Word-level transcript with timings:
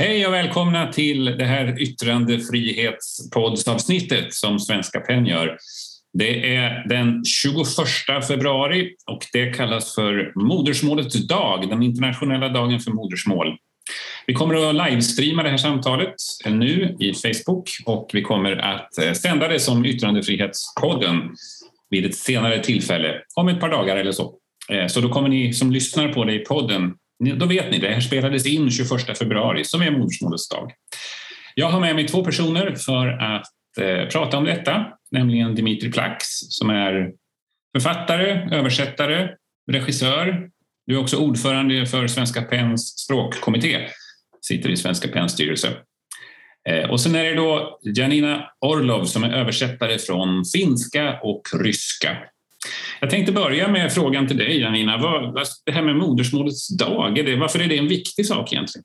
Hej 0.00 0.26
och 0.26 0.32
välkomna 0.32 0.92
till 0.92 1.24
det 1.24 1.44
här 1.44 1.82
yttrandefrihetspoddsavsnittet 1.82 4.34
som 4.34 4.58
Svenska 4.58 5.00
PEN 5.00 5.26
gör. 5.26 5.58
Det 6.12 6.56
är 6.56 6.88
den 6.88 7.24
21 7.24 7.66
februari 8.28 8.94
och 9.06 9.26
det 9.32 9.52
kallas 9.52 9.94
för 9.94 10.32
Modersmålets 10.34 11.28
dag, 11.28 11.68
den 11.68 11.82
internationella 11.82 12.48
dagen 12.48 12.80
för 12.80 12.90
modersmål. 12.90 13.56
Vi 14.26 14.34
kommer 14.34 14.54
att 14.54 14.90
livestreama 14.90 15.42
det 15.42 15.50
här 15.50 15.56
samtalet 15.56 16.14
nu 16.46 16.96
i 17.00 17.14
Facebook 17.14 17.70
och 17.86 18.10
vi 18.12 18.22
kommer 18.22 18.56
att 18.56 18.98
eh, 18.98 19.12
sända 19.12 19.48
det 19.48 19.60
som 19.60 19.84
Yttrandefrihetspodden 19.84 21.36
vid 21.90 22.06
ett 22.06 22.14
senare 22.14 22.62
tillfälle, 22.62 23.22
om 23.34 23.48
ett 23.48 23.60
par 23.60 23.70
dagar 23.70 23.96
eller 23.96 24.12
så. 24.12 24.34
Eh, 24.68 24.86
så 24.86 25.00
då 25.00 25.08
kommer 25.08 25.28
ni 25.28 25.52
som 25.52 25.72
lyssnar 25.72 26.12
på 26.12 26.24
det 26.24 26.34
i 26.34 26.38
podden 26.38 26.94
då 27.20 27.46
vet 27.46 27.70
ni, 27.70 27.78
det 27.78 27.88
här 27.88 28.00
spelades 28.00 28.46
in 28.46 28.70
21 28.70 29.18
februari 29.18 29.64
som 29.64 29.82
är 29.82 29.90
modersmålets 29.90 30.48
dag. 30.48 30.72
Jag 31.54 31.70
har 31.70 31.80
med 31.80 31.94
mig 31.94 32.08
två 32.08 32.24
personer 32.24 32.74
för 32.74 33.08
att 33.08 33.46
eh, 33.80 34.08
prata 34.08 34.38
om 34.38 34.44
detta, 34.44 34.86
nämligen 35.10 35.54
Dimitri 35.54 35.92
Plax 35.92 36.24
som 36.30 36.70
är 36.70 37.12
författare, 37.76 38.56
översättare, 38.56 39.28
regissör. 39.72 40.48
Du 40.86 40.94
är 40.94 41.00
också 41.00 41.16
ordförande 41.16 41.86
för 41.86 42.06
Svenska 42.06 42.42
PENs 42.42 42.98
språkkommitté, 42.98 43.88
sitter 44.40 44.70
i 44.70 44.76
Svenska 44.76 45.08
PENs 45.08 45.32
styrelse. 45.32 45.68
Eh, 46.68 46.90
och 46.90 47.00
sen 47.00 47.14
är 47.14 47.24
det 47.24 47.34
då 47.34 47.78
Janina 47.82 48.50
Orlov 48.60 49.04
som 49.04 49.24
är 49.24 49.32
översättare 49.32 49.98
från 49.98 50.44
finska 50.44 51.20
och 51.22 51.42
ryska. 51.54 52.16
Jag 53.00 53.10
tänkte 53.10 53.32
börja 53.32 53.68
med 53.68 53.92
frågan 53.92 54.28
till 54.28 54.36
dig, 54.36 54.60
Janina. 54.60 54.98
Vad, 54.98 55.46
det 55.66 55.72
här 55.72 55.82
med 55.82 55.96
modersmålets 55.96 56.68
dag, 56.68 57.18
är 57.18 57.24
det, 57.24 57.36
varför 57.36 57.58
är 57.58 57.68
det 57.68 57.78
en 57.78 57.88
viktig 57.88 58.26
sak 58.26 58.52
egentligen? 58.52 58.84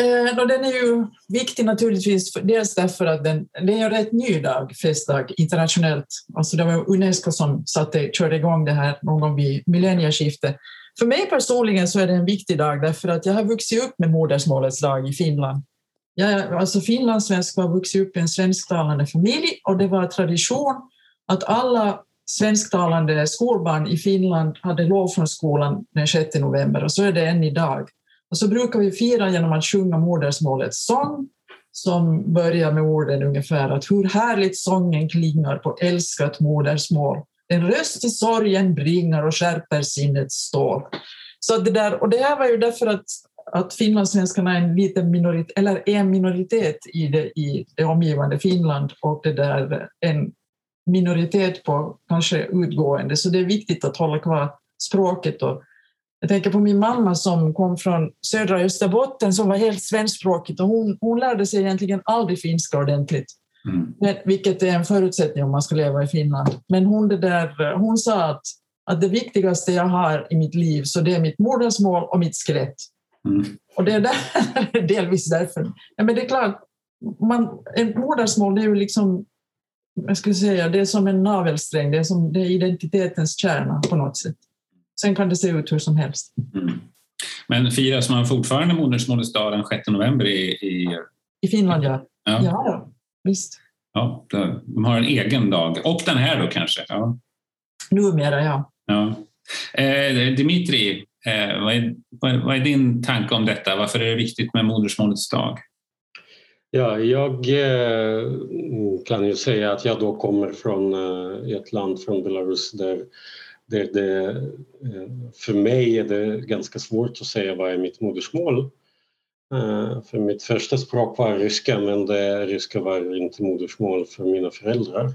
Eh, 0.00 0.46
den 0.46 0.64
är 0.64 0.72
ju 0.72 1.06
viktig 1.28 1.64
naturligtvis, 1.64 2.32
dels 2.42 2.74
därför 2.74 3.06
att 3.06 3.24
den, 3.24 3.46
det 3.62 3.72
är 3.72 3.84
en 3.84 3.90
rätt 3.90 4.12
ny 4.12 4.40
dag, 4.40 4.72
festdag, 4.82 5.26
internationellt. 5.36 6.06
Alltså 6.34 6.56
det 6.56 6.64
var 6.64 6.90
Unesco 6.90 7.32
som 7.32 7.66
satte, 7.66 8.10
körde 8.12 8.36
igång 8.36 8.64
det 8.64 8.72
här 8.72 8.98
någon 9.02 9.20
gång 9.20 9.36
vid 9.36 9.62
millennieskiftet. 9.66 10.56
För 10.98 11.06
mig 11.06 11.26
personligen 11.30 11.88
så 11.88 12.00
är 12.00 12.06
det 12.06 12.12
en 12.12 12.24
viktig 12.24 12.58
dag 12.58 12.82
därför 12.82 13.08
att 13.08 13.26
jag 13.26 13.32
har 13.32 13.44
vuxit 13.44 13.84
upp 13.84 13.94
med 13.98 14.10
modersmålets 14.10 14.80
dag 14.80 15.08
i 15.08 15.12
Finland. 15.12 15.64
Jag, 16.14 16.54
alltså 16.54 16.80
finlandssvensk 16.80 17.56
har 17.56 17.74
vuxit 17.74 18.02
upp 18.02 18.16
i 18.16 18.20
en 18.20 18.28
svensktalande 18.28 19.06
familj 19.06 19.60
och 19.64 19.78
det 19.78 19.86
var 19.86 20.06
tradition 20.06 20.90
att 21.28 21.44
alla 21.44 22.00
svensktalande 22.26 23.26
skolbarn 23.26 23.86
i 23.86 23.96
Finland 23.96 24.56
hade 24.60 24.84
lov 24.84 25.08
från 25.08 25.26
skolan 25.26 25.84
den 25.90 26.06
6 26.06 26.34
november 26.34 26.84
och 26.84 26.92
så 26.92 27.02
är 27.02 27.12
det 27.12 27.26
än 27.26 27.44
idag. 27.44 27.88
Och 28.30 28.38
så 28.38 28.48
brukar 28.48 28.78
vi 28.78 28.90
fira 28.90 29.30
genom 29.30 29.52
att 29.52 29.64
sjunga 29.64 29.98
modersmålets 29.98 30.86
sång 30.86 31.28
som 31.72 32.32
börjar 32.32 32.72
med 32.72 32.82
orden 32.82 33.22
ungefär 33.22 33.70
att 33.70 33.90
hur 33.90 34.04
härligt 34.04 34.58
sången 34.58 35.08
klingar 35.08 35.56
på 35.56 35.76
älskat 35.80 36.40
modersmål. 36.40 37.18
En 37.48 37.66
röst 37.66 38.04
i 38.04 38.08
sorgen 38.08 38.74
bringar 38.74 39.22
och 39.22 39.34
skärper 39.34 39.82
sinnets 39.82 40.34
stål. 40.34 40.82
Så 41.40 41.58
det 41.58 41.70
där, 41.70 42.02
och 42.02 42.08
det 42.08 42.16
här 42.16 42.38
var 42.38 42.46
ju 42.46 42.56
därför 42.56 42.86
att, 42.86 43.04
att 43.52 43.74
finlandssvenskarna 43.74 44.58
är 44.58 44.60
en 44.60 44.76
liten 44.76 45.10
minoritet, 45.10 45.58
eller 45.58 45.82
en 45.86 46.10
minoritet 46.10 46.76
i 46.94 47.08
det, 47.08 47.38
i 47.38 47.66
det 47.76 47.84
omgivande 47.84 48.38
Finland 48.38 48.92
och 49.00 49.20
det 49.24 49.32
där 49.32 49.88
en 50.00 50.32
minoritet 50.86 51.64
på 51.64 51.96
kanske 52.08 52.46
utgående, 52.52 53.16
så 53.16 53.28
det 53.28 53.38
är 53.38 53.44
viktigt 53.44 53.84
att 53.84 53.96
hålla 53.96 54.18
kvar 54.18 54.50
språket. 54.82 55.42
Och 55.42 55.62
jag 56.20 56.28
tänker 56.28 56.50
på 56.50 56.58
min 56.58 56.78
mamma 56.78 57.14
som 57.14 57.54
kom 57.54 57.76
från 57.76 58.10
södra 58.26 58.60
Österbotten 58.60 59.32
som 59.32 59.48
var 59.48 59.56
helt 59.56 59.82
svenskspråkigt 59.82 60.60
och 60.60 60.68
hon, 60.68 60.98
hon 61.00 61.20
lärde 61.20 61.46
sig 61.46 61.60
egentligen 61.60 62.00
aldrig 62.04 62.40
finska 62.40 62.78
ordentligt. 62.78 63.26
Mm. 63.68 64.16
Vilket 64.24 64.62
är 64.62 64.74
en 64.74 64.84
förutsättning 64.84 65.44
om 65.44 65.50
man 65.50 65.62
ska 65.62 65.74
leva 65.74 66.02
i 66.02 66.06
Finland. 66.06 66.48
Men 66.68 66.86
hon, 66.86 67.08
det 67.08 67.16
där, 67.16 67.74
hon 67.74 67.96
sa 67.96 68.24
att, 68.24 68.42
att 68.90 69.00
det 69.00 69.08
viktigaste 69.08 69.72
jag 69.72 69.86
har 69.86 70.26
i 70.30 70.36
mitt 70.36 70.54
liv 70.54 70.82
så 70.82 71.00
det 71.00 71.14
är 71.14 71.20
mitt 71.20 71.38
modersmål 71.38 72.04
och 72.04 72.18
mitt 72.18 72.36
skelett. 72.36 72.74
Mm. 73.28 73.44
Och 73.76 73.84
det 73.84 73.92
är 73.92 74.00
där, 74.00 74.86
delvis 74.88 75.30
därför. 75.30 75.72
Ja, 75.96 76.04
men 76.04 76.14
det 76.14 76.22
är 76.22 76.28
klart, 76.28 76.60
man, 77.20 77.48
ett 77.76 77.96
modersmål 77.96 78.54
det 78.54 78.60
är 78.60 78.68
ju 78.68 78.74
liksom 78.74 79.24
jag 79.96 80.16
skulle 80.16 80.34
säga, 80.34 80.68
det 80.68 80.80
är 80.80 80.84
som 80.84 81.06
en 81.06 81.22
navelsträng, 81.22 81.90
det 81.90 81.98
är, 81.98 82.02
som, 82.02 82.32
det 82.32 82.40
är 82.40 82.50
identitetens 82.50 83.38
kärna 83.38 83.80
på 83.90 83.96
något 83.96 84.16
sätt. 84.16 84.36
Sen 85.00 85.14
kan 85.14 85.28
det 85.28 85.36
se 85.36 85.48
ut 85.48 85.72
hur 85.72 85.78
som 85.78 85.96
helst. 85.96 86.34
Mm. 86.54 86.80
Men 87.48 87.70
firas 87.70 88.10
man 88.10 88.26
fortfarande 88.26 88.74
modersmålets 88.74 89.32
dag 89.32 89.52
den 89.52 89.64
6 89.64 89.88
november 89.88 90.24
i, 90.26 90.50
i... 90.50 90.98
I 91.40 91.48
Finland, 91.48 91.84
ja. 91.84 92.06
Ja, 92.24 92.44
ja 92.44 92.88
visst. 93.24 93.60
Ja, 93.92 94.26
de 94.64 94.84
har 94.84 94.98
en 94.98 95.04
egen 95.04 95.50
dag. 95.50 95.78
Och 95.84 96.00
den 96.06 96.16
här 96.16 96.42
då 96.42 96.48
kanske? 96.48 96.84
Ja. 96.88 97.18
Numera, 97.90 98.44
ja. 98.44 98.72
ja. 98.86 99.14
Eh, 99.82 100.34
Dimitri, 100.34 101.04
eh, 101.26 101.60
vad, 101.60 101.74
är, 101.74 101.94
vad 102.44 102.56
är 102.56 102.60
din 102.60 103.02
tanke 103.02 103.34
om 103.34 103.46
detta? 103.46 103.76
Varför 103.76 104.00
är 104.00 104.10
det 104.10 104.16
viktigt 104.16 104.54
med 104.54 104.64
modersmålets 104.64 105.28
dag? 105.28 105.58
Ja, 106.76 106.98
jag 106.98 107.48
eh, 107.48 108.22
mm, 108.50 109.04
kan 109.04 109.26
ju 109.26 109.36
säga 109.36 109.72
att 109.72 109.84
jag 109.84 110.00
då 110.00 110.16
kommer 110.16 110.52
från 110.52 110.94
eh, 110.94 111.56
ett 111.56 111.72
land, 111.72 112.02
från 112.02 112.22
Belarus, 112.22 112.72
där, 112.72 113.04
där 113.66 113.90
det, 113.92 114.30
eh, 114.30 115.32
för 115.34 115.54
mig 115.54 115.98
är 115.98 116.04
det 116.04 116.40
ganska 116.40 116.78
svårt 116.78 117.10
att 117.10 117.26
säga 117.26 117.54
vad 117.54 117.72
är 117.72 117.78
mitt 117.78 118.00
modersmål. 118.00 118.70
För 120.10 120.18
mitt 120.18 120.42
första 120.42 120.78
språk 120.78 121.18
var 121.18 121.38
ryska 121.38 121.80
men 121.80 122.06
det 122.06 122.46
ryska 122.46 122.80
var 122.80 123.16
inte 123.16 123.42
modersmål 123.42 124.06
för 124.06 124.24
mina 124.24 124.50
föräldrar. 124.50 125.12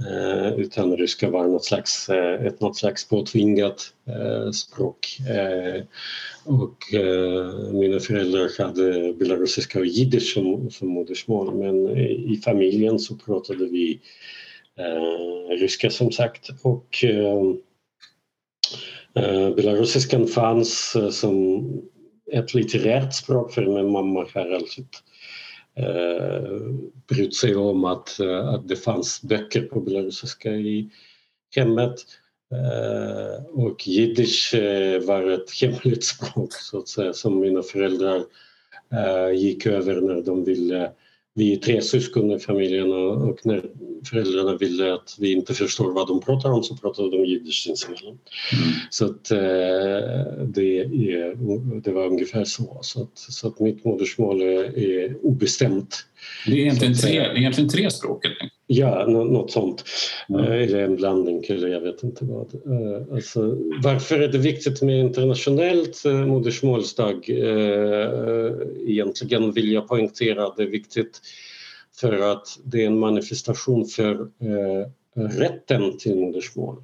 Eh, 0.00 0.54
utan 0.54 0.96
ryska 0.96 1.30
var 1.30 1.48
något 1.48 1.64
slags, 1.64 2.08
eh, 2.08 2.46
ett 2.46 2.60
något 2.60 2.76
slags 2.76 3.08
påtvingat 3.08 3.92
eh, 4.06 4.50
språk. 4.50 5.18
Och 6.44 6.94
eh, 6.94 7.72
mina 7.72 8.00
föräldrar 8.00 8.62
hade 8.62 9.12
belarusiska 9.12 9.78
och 9.78 9.86
jiddisch 9.86 10.32
som, 10.34 10.70
som 10.70 10.88
modersmål 10.88 11.54
men 11.54 11.98
i 12.32 12.40
familjen 12.44 12.98
så 12.98 13.14
pratade 13.14 13.66
vi 13.66 14.00
eh, 14.78 15.56
ryska 15.60 15.90
som 15.90 16.12
sagt 16.12 16.50
och 16.62 17.04
eh, 17.04 17.44
belarusiskan 19.54 20.26
fanns 20.26 20.96
som 21.10 21.62
ett 22.32 22.54
litterärt 22.54 23.14
språk 23.14 23.52
för 23.52 23.66
min 23.66 23.92
mamma 23.92 24.26
har 24.34 24.50
alltid 24.50 24.84
eh, 24.84 25.15
Eh, 25.76 26.60
brytt 27.08 27.34
sig 27.34 27.56
om 27.56 27.84
att, 27.84 28.20
eh, 28.20 28.48
att 28.48 28.68
det 28.68 28.76
fanns 28.76 29.22
böcker 29.22 29.62
på 29.62 29.80
belarusiska 29.80 30.50
i 30.50 30.90
hemmet. 31.56 31.94
Eh, 32.52 33.44
och 33.46 33.88
jiddisch 33.88 34.54
var 35.02 35.30
ett 35.30 35.50
hemligt 35.60 36.04
språk 36.04 36.52
så 36.52 36.78
att 36.78 36.88
säga 36.88 37.12
som 37.12 37.40
mina 37.40 37.62
föräldrar 37.62 38.24
gick 39.34 39.66
över 39.66 40.00
när 40.00 40.22
de 40.22 40.44
ville 40.44 40.90
vi 41.36 41.52
är 41.52 41.56
tre 41.56 41.82
syskon 41.82 42.30
i 42.30 42.38
familjen 42.38 42.92
och 42.92 43.46
när 43.46 43.62
föräldrarna 44.10 44.56
ville 44.56 44.94
att 44.94 45.16
vi 45.18 45.32
inte 45.32 45.54
förstår 45.54 45.92
vad 45.92 46.08
de 46.08 46.20
pratar 46.20 46.50
om 46.50 46.62
så 46.62 46.76
pratade 46.76 47.10
de 47.10 47.24
jiddisch 47.24 47.62
sinsemellan. 47.62 48.18
Mm. 48.52 48.68
Så 48.90 49.04
att 49.04 49.24
det, 50.54 50.78
är, 50.78 51.34
det 51.80 51.92
var 51.92 52.06
ungefär 52.06 52.44
så. 52.44 52.78
Så 52.82 53.02
att, 53.02 53.18
så 53.18 53.48
att 53.48 53.60
mitt 53.60 53.84
modersmål 53.84 54.40
är, 54.40 54.78
är 54.78 55.16
obestämt. 55.26 56.06
Det 56.46 56.52
är 56.52 56.56
egentligen, 56.56 56.94
tre, 56.94 57.20
det 57.20 57.26
är 57.26 57.36
egentligen 57.36 57.70
tre 57.70 57.90
språk? 57.90 58.26
Ja, 58.66 59.06
något 59.06 59.50
sånt. 59.50 59.84
Mm. 60.28 60.44
Eller 60.44 60.82
en 60.82 60.96
blandning 60.96 61.44
jag 61.48 61.80
vet 61.80 62.02
inte 62.02 62.24
vad. 62.24 62.54
Eh, 62.54 63.14
alltså, 63.14 63.56
varför 63.82 64.20
är 64.20 64.28
det 64.28 64.38
viktigt 64.38 64.82
med 64.82 65.00
internationellt 65.00 66.04
eh, 66.04 66.26
modersmålsdag? 66.26 67.28
Eh, 67.28 68.52
egentligen 68.86 69.52
vill 69.52 69.72
jag 69.72 69.88
poängtera 69.88 70.46
att 70.46 70.56
det 70.56 70.62
är 70.62 70.70
viktigt 70.70 71.20
för 72.00 72.32
att 72.32 72.58
det 72.64 72.82
är 72.82 72.86
en 72.86 72.98
manifestation 72.98 73.86
för 73.86 74.28
rätten 75.14 75.98
till 75.98 76.16
modersmål. 76.16 76.76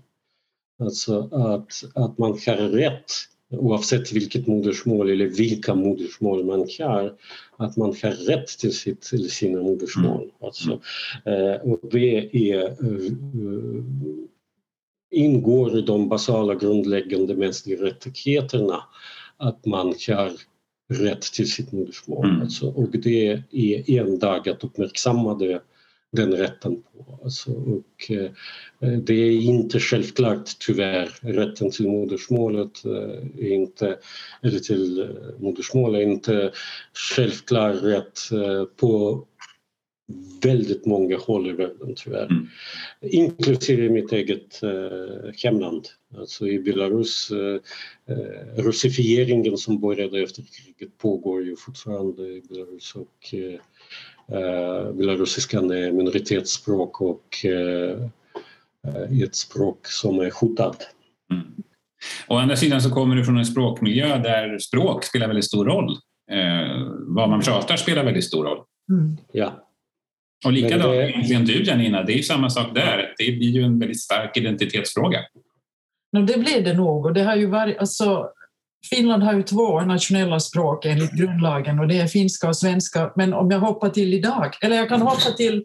Alltså 0.81 1.29
att, 1.33 1.85
att 1.95 2.19
man 2.19 2.31
har 2.31 2.69
rätt 2.69 3.11
oavsett 3.53 4.13
vilket 4.13 4.47
modersmål 4.47 5.11
eller 5.11 5.27
vilka 5.27 5.75
modersmål 5.75 6.45
man 6.45 6.69
har, 6.79 7.15
att 7.57 7.77
man 7.77 7.89
har 8.03 8.11
rätt 8.11 8.47
till, 8.47 8.77
sitt, 8.77 9.01
till 9.01 9.31
sina 9.31 9.63
modersmål. 9.63 10.23
Mm. 10.23 10.31
Alltså, 10.41 10.81
eh, 11.25 11.71
och 11.73 11.81
det 11.91 12.51
är, 12.51 12.65
eh, 12.65 13.13
ingår 15.11 15.79
i 15.79 15.83
de 15.83 16.09
basala 16.09 16.55
grundläggande 16.55 17.35
mänskliga 17.35 17.83
rättigheterna 17.83 18.83
att 19.37 19.67
man 19.67 19.87
har 19.87 20.33
rätt 20.89 21.23
till 21.23 21.51
sitt 21.51 21.73
modersmål. 21.73 22.29
Mm. 22.29 22.43
Alltså, 22.43 22.71
och 22.71 22.91
det 22.91 23.43
är 23.53 23.91
en 23.91 24.19
dag 24.19 24.49
att 24.49 24.65
uppmärksamma 24.65 25.35
det 25.35 25.63
den 26.13 26.33
rätten 26.33 26.83
på. 26.83 27.19
Alltså, 27.25 27.53
och, 27.53 28.11
eh, 28.11 28.31
det 28.99 29.15
är 29.15 29.41
inte 29.41 29.81
självklart 29.81 30.59
tyvärr. 30.59 31.11
Rätten 31.21 31.71
till 31.71 31.89
modersmålet 31.89 32.85
är 33.39 33.53
inte, 33.53 33.99
eller 34.43 34.59
till 34.59 35.17
modersmål 35.39 35.95
är 35.95 36.01
inte 36.01 36.53
självklar 37.17 37.73
rätt 37.73 38.19
på 38.77 39.25
väldigt 40.43 40.87
många 40.87 41.17
håll 41.17 41.51
i 41.51 41.53
världen 41.53 41.95
tyvärr. 41.97 42.27
Mm. 42.31 42.49
Inklusive 43.01 43.89
mitt 43.89 44.13
eget 44.13 44.63
eh, 44.63 45.33
hemland. 45.45 45.89
Alltså 46.17 46.49
i 46.49 46.59
Belarus, 46.59 47.31
eh, 47.31 47.61
eh, 48.17 48.63
russifieringen 48.63 49.57
som 49.57 49.81
började 49.81 50.23
efter 50.23 50.43
kriget 50.43 50.99
pågår 50.99 51.45
ju 51.45 51.57
fortfarande 51.57 52.23
i 52.23 52.43
Belarus 52.49 52.95
och 52.95 53.35
eh, 53.35 53.55
eh 53.55 53.61
belarusiskan 54.95 55.71
är 55.71 55.93
minoritetsspråk 55.93 57.01
och 57.01 57.45
eh, 57.45 57.99
eh, 58.89 59.23
ett 59.23 59.37
språk 59.37 59.87
som 59.87 60.21
är 60.21 60.31
hotat. 60.41 60.89
Mm. 61.33 61.47
Å 62.29 62.37
andra 62.37 62.57
sidan 62.57 62.83
så 62.83 62.91
kommer 62.91 63.17
du 63.17 63.25
från 63.25 63.39
en 63.39 63.47
språkmiljö 63.47 64.19
där 64.19 64.59
språk 64.59 65.05
spelar 65.05 65.27
väldigt 65.27 65.45
stor 65.45 65.65
roll. 65.65 65.93
Eh, 66.31 66.87
vad 67.07 67.29
man 67.29 67.41
pratar 67.41 67.77
spelar 67.77 68.05
väldigt 68.05 68.25
stor 68.25 68.45
roll. 68.45 68.59
Mm. 68.91 69.17
Ja. 69.33 69.69
Och 70.45 70.53
likadant 70.53 70.83
det... 70.83 71.11
egentligen 71.11 71.45
du 71.45 71.63
Janina, 71.63 72.03
det 72.03 72.19
är 72.19 72.23
samma 72.23 72.51
sak 72.51 72.75
där. 72.75 73.15
Det 73.19 73.33
blir 73.33 73.51
ju 73.51 73.63
en 73.63 73.79
väldigt 73.79 74.01
stark 74.01 74.37
identitetsfråga. 74.37 75.21
No, 76.13 76.23
det 76.23 76.39
blir 76.39 76.65
det 76.65 76.75
nog. 76.75 77.07
Och 77.07 77.13
det 77.13 77.23
har 77.23 77.37
ju 77.37 77.47
varit, 77.47 77.79
alltså, 77.79 78.31
Finland 78.91 79.23
har 79.23 79.35
ju 79.35 79.43
två 79.43 79.81
nationella 79.81 80.41
språk 80.41 80.85
enligt 80.85 81.13
grundlagen 81.13 81.79
och 81.79 81.89
det 81.89 81.99
är 81.99 82.07
finska 82.07 82.49
och 82.49 82.57
svenska. 82.57 83.13
Men 83.17 83.35
om 83.35 83.51
jag 83.51 83.61
hoppar 83.61 83.89
till 83.89 84.15
idag, 84.15 84.57
eller 84.61 84.77
jag 84.77 84.89
kan 84.89 85.03
hoppa 85.03 85.31
till... 85.37 85.65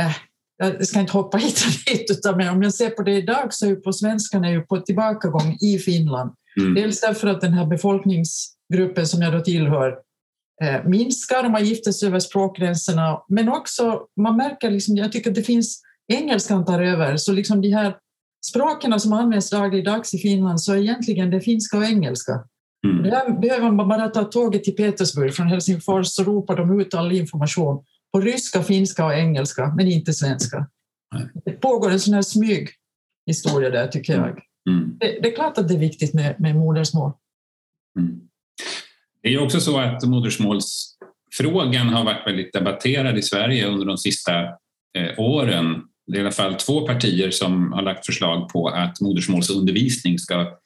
Äh, 0.00 0.16
jag 0.56 0.86
ska 0.86 1.00
inte 1.00 1.12
hoppa 1.12 1.36
hit 1.38 1.64
och 1.66 1.92
dit, 1.92 2.10
utan 2.10 2.48
om 2.48 2.62
jag 2.62 2.74
ser 2.74 2.90
på 2.90 3.02
det 3.02 3.12
idag 3.12 3.54
så 3.54 3.66
är 3.66 3.70
ju 3.70 3.76
på 3.76 3.92
svenskan 3.92 4.44
är 4.44 4.50
ju 4.50 4.60
på 4.60 4.80
tillbakagång 4.80 5.56
i 5.60 5.78
Finland. 5.78 6.30
Mm. 6.60 6.74
Dels 6.74 7.00
därför 7.00 7.28
att 7.28 7.40
den 7.40 7.52
här 7.52 7.66
befolkningsgruppen 7.66 9.06
som 9.06 9.22
jag 9.22 9.32
då 9.32 9.40
tillhör 9.40 9.98
Eh, 10.62 10.84
minskar 10.84 11.48
man 11.48 11.64
gifter 11.64 11.92
sig 11.92 12.08
över 12.08 12.18
språkgränserna. 12.18 13.22
Men 13.28 13.48
också, 13.48 14.00
man 14.20 14.36
märker, 14.36 14.70
liksom, 14.70 14.96
jag 14.96 15.12
tycker 15.12 15.30
att 15.30 15.36
det 15.36 15.42
finns 15.42 15.82
engelskan 16.12 16.64
tar 16.64 16.82
över, 16.82 17.16
så 17.16 17.32
liksom 17.32 17.60
de 17.60 17.70
här 17.70 17.96
språken 18.46 19.00
som 19.00 19.12
används 19.12 19.50
dagligdags 19.50 20.14
i 20.14 20.18
Finland 20.18 20.60
så 20.60 20.72
är 20.72 20.76
egentligen 20.76 21.30
det 21.30 21.40
finska 21.40 21.78
och 21.78 21.84
engelska. 21.84 22.44
Mm. 22.86 23.02
Där 23.02 23.40
behöver 23.40 23.70
man 23.70 23.88
bara 23.88 24.08
ta 24.08 24.24
tåget 24.24 24.64
till 24.64 24.76
Petersburg 24.76 25.34
från 25.34 25.46
Helsingfors 25.46 26.06
så 26.06 26.24
ropar 26.24 26.56
de 26.56 26.80
ut 26.80 26.94
all 26.94 27.12
information 27.12 27.84
på 28.12 28.20
ryska, 28.20 28.62
finska 28.62 29.04
och 29.06 29.14
engelska, 29.14 29.74
men 29.76 29.86
inte 29.86 30.12
svenska. 30.12 30.66
Nej. 31.14 31.28
Det 31.44 31.52
pågår 31.52 31.90
en 31.90 32.00
sån 32.00 32.14
här 32.14 32.22
smyghistoria 32.22 33.70
där, 33.70 33.86
tycker 33.86 34.12
jag. 34.12 34.40
Mm. 34.70 34.96
Det, 35.00 35.18
det, 35.22 35.28
är 35.28 35.34
klart 35.34 35.58
att 35.58 35.68
det 35.68 35.74
är 35.74 35.78
viktigt 35.78 36.14
med, 36.14 36.40
med 36.40 36.56
modersmål. 36.56 37.12
Mm. 37.98 38.20
Det 39.22 39.34
är 39.34 39.42
också 39.42 39.60
så 39.60 39.78
att 39.78 40.04
modersmålsfrågan 40.04 41.88
har 41.88 42.04
varit 42.04 42.26
väldigt 42.26 42.52
debatterad 42.52 43.18
i 43.18 43.22
Sverige 43.22 43.66
under 43.66 43.86
de 43.86 43.98
sista 43.98 44.42
eh, 44.98 45.18
åren. 45.18 45.82
Det 46.06 46.16
är 46.16 46.18
i 46.18 46.20
alla 46.20 46.32
fall 46.32 46.54
två 46.54 46.86
partier 46.86 47.30
som 47.30 47.72
har 47.72 47.82
lagt 47.82 48.06
förslag 48.06 48.48
på 48.48 48.68
att 48.68 49.00
modersmålsundervisning 49.00 50.18
ska 50.18 50.58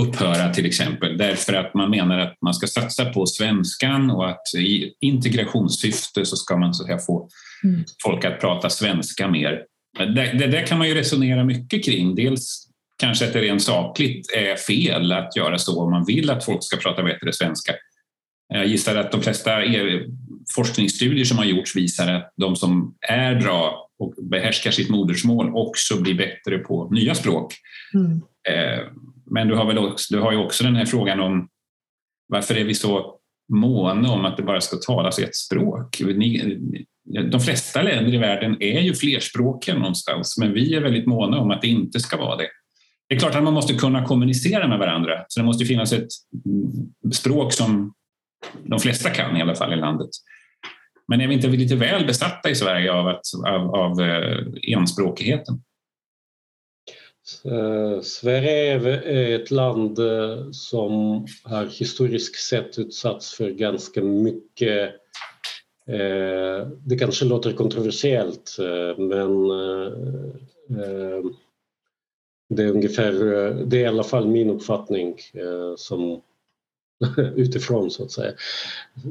upphöra 0.00 0.54
till 0.54 0.66
exempel 0.66 1.18
därför 1.18 1.52
att 1.52 1.74
man 1.74 1.90
menar 1.90 2.18
att 2.18 2.36
man 2.42 2.54
ska 2.54 2.66
satsa 2.66 3.04
på 3.04 3.26
svenskan 3.26 4.10
och 4.10 4.28
att 4.28 4.54
i 4.58 4.92
integrationssyfte 5.00 6.24
så 6.24 6.36
ska 6.36 6.56
man 6.56 6.74
så 6.74 6.92
att 6.92 7.06
få 7.06 7.28
mm. 7.64 7.84
folk 8.02 8.24
att 8.24 8.40
prata 8.40 8.70
svenska 8.70 9.28
mer. 9.28 9.62
Det, 9.98 10.38
det 10.38 10.46
där 10.46 10.66
kan 10.66 10.78
man 10.78 10.88
ju 10.88 10.94
resonera 10.94 11.44
mycket 11.44 11.84
kring. 11.84 12.14
Dels 12.14 12.68
kanske 12.98 13.26
att 13.26 13.32
det 13.32 13.40
rent 13.40 13.62
sakligt 13.62 14.32
är 14.36 14.56
fel 14.56 15.12
att 15.12 15.36
göra 15.36 15.58
så 15.58 15.82
om 15.82 15.90
man 15.90 16.04
vill 16.04 16.30
att 16.30 16.44
folk 16.44 16.64
ska 16.64 16.76
prata 16.76 17.02
bättre 17.02 17.32
svenska. 17.32 17.72
Jag 18.48 18.66
gissar 18.66 18.96
att 18.96 19.12
de 19.12 19.22
flesta 19.22 19.64
forskningsstudier 20.54 21.24
som 21.24 21.38
har 21.38 21.44
gjorts 21.44 21.76
visar 21.76 22.12
att 22.12 22.32
de 22.36 22.56
som 22.56 22.94
är 23.08 23.40
bra 23.40 23.88
och 23.98 24.14
behärskar 24.30 24.70
sitt 24.70 24.90
modersmål 24.90 25.52
också 25.54 26.00
blir 26.00 26.14
bättre 26.14 26.58
på 26.58 26.88
nya 26.90 27.14
språk. 27.14 27.54
Mm. 27.94 28.22
Eh, 28.48 28.86
men 29.30 29.48
du 29.48 29.54
har, 29.54 29.66
väl 29.66 29.78
också, 29.78 30.14
du 30.14 30.20
har 30.20 30.32
ju 30.32 30.38
också 30.38 30.64
den 30.64 30.76
här 30.76 30.84
frågan 30.84 31.20
om 31.20 31.48
varför 32.28 32.56
är 32.56 32.64
vi 32.64 32.74
så 32.74 33.18
måna 33.52 34.12
om 34.12 34.24
att 34.24 34.36
det 34.36 34.42
bara 34.42 34.60
ska 34.60 34.76
talas 34.76 35.18
ett 35.18 35.36
språk? 35.36 36.02
De 37.30 37.40
flesta 37.40 37.82
länder 37.82 38.14
i 38.14 38.18
världen 38.18 38.62
är 38.62 38.80
ju 38.80 38.94
flerspråkiga 38.94 39.74
någonstans, 39.74 40.38
men 40.38 40.52
vi 40.52 40.74
är 40.74 40.80
väldigt 40.80 41.06
måna 41.06 41.38
om 41.38 41.50
att 41.50 41.62
det 41.62 41.68
inte 41.68 42.00
ska 42.00 42.16
vara 42.16 42.36
det. 42.36 42.48
Det 43.08 43.14
är 43.14 43.18
klart 43.18 43.34
att 43.34 43.42
man 43.42 43.54
måste 43.54 43.74
kunna 43.74 44.04
kommunicera 44.04 44.68
med 44.68 44.78
varandra, 44.78 45.24
så 45.28 45.40
det 45.40 45.46
måste 45.46 45.64
finnas 45.64 45.92
ett 45.92 46.08
språk 47.12 47.52
som 47.52 47.94
de 48.62 48.78
flesta 48.78 49.10
kan 49.10 49.36
i 49.36 49.42
alla 49.42 49.54
fall 49.54 49.72
i 49.72 49.76
landet. 49.76 50.10
Men 51.08 51.20
är 51.20 51.28
vi 51.28 51.34
inte 51.34 51.48
lite 51.48 51.76
väl 51.76 52.06
besatta 52.06 52.50
i 52.50 52.54
Sverige 52.54 52.92
av, 52.92 53.08
att, 53.08 53.26
av, 53.46 53.74
av 53.74 54.00
eh, 54.00 54.38
enspråkigheten? 54.62 55.62
Eh, 57.44 58.00
Sverige 58.00 58.72
är 59.04 59.40
ett 59.40 59.50
land 59.50 59.98
eh, 59.98 60.50
som 60.50 61.26
har 61.44 61.66
historiskt 61.66 62.36
sett 62.36 62.78
utsatts 62.78 63.34
för 63.34 63.50
ganska 63.50 64.02
mycket 64.02 65.00
det 66.84 66.98
kanske 66.98 67.24
låter 67.24 67.52
kontroversiellt 67.52 68.56
men 68.98 69.48
det 72.48 72.62
är 72.62 72.70
ungefär, 72.70 73.12
det 73.66 73.76
är 73.76 73.80
i 73.80 73.86
alla 73.86 74.04
fall 74.04 74.26
min 74.26 74.50
uppfattning 74.50 75.16
som 75.76 76.22
utifrån 77.36 77.90
så 77.90 78.04
att 78.04 78.10
säga 78.10 78.32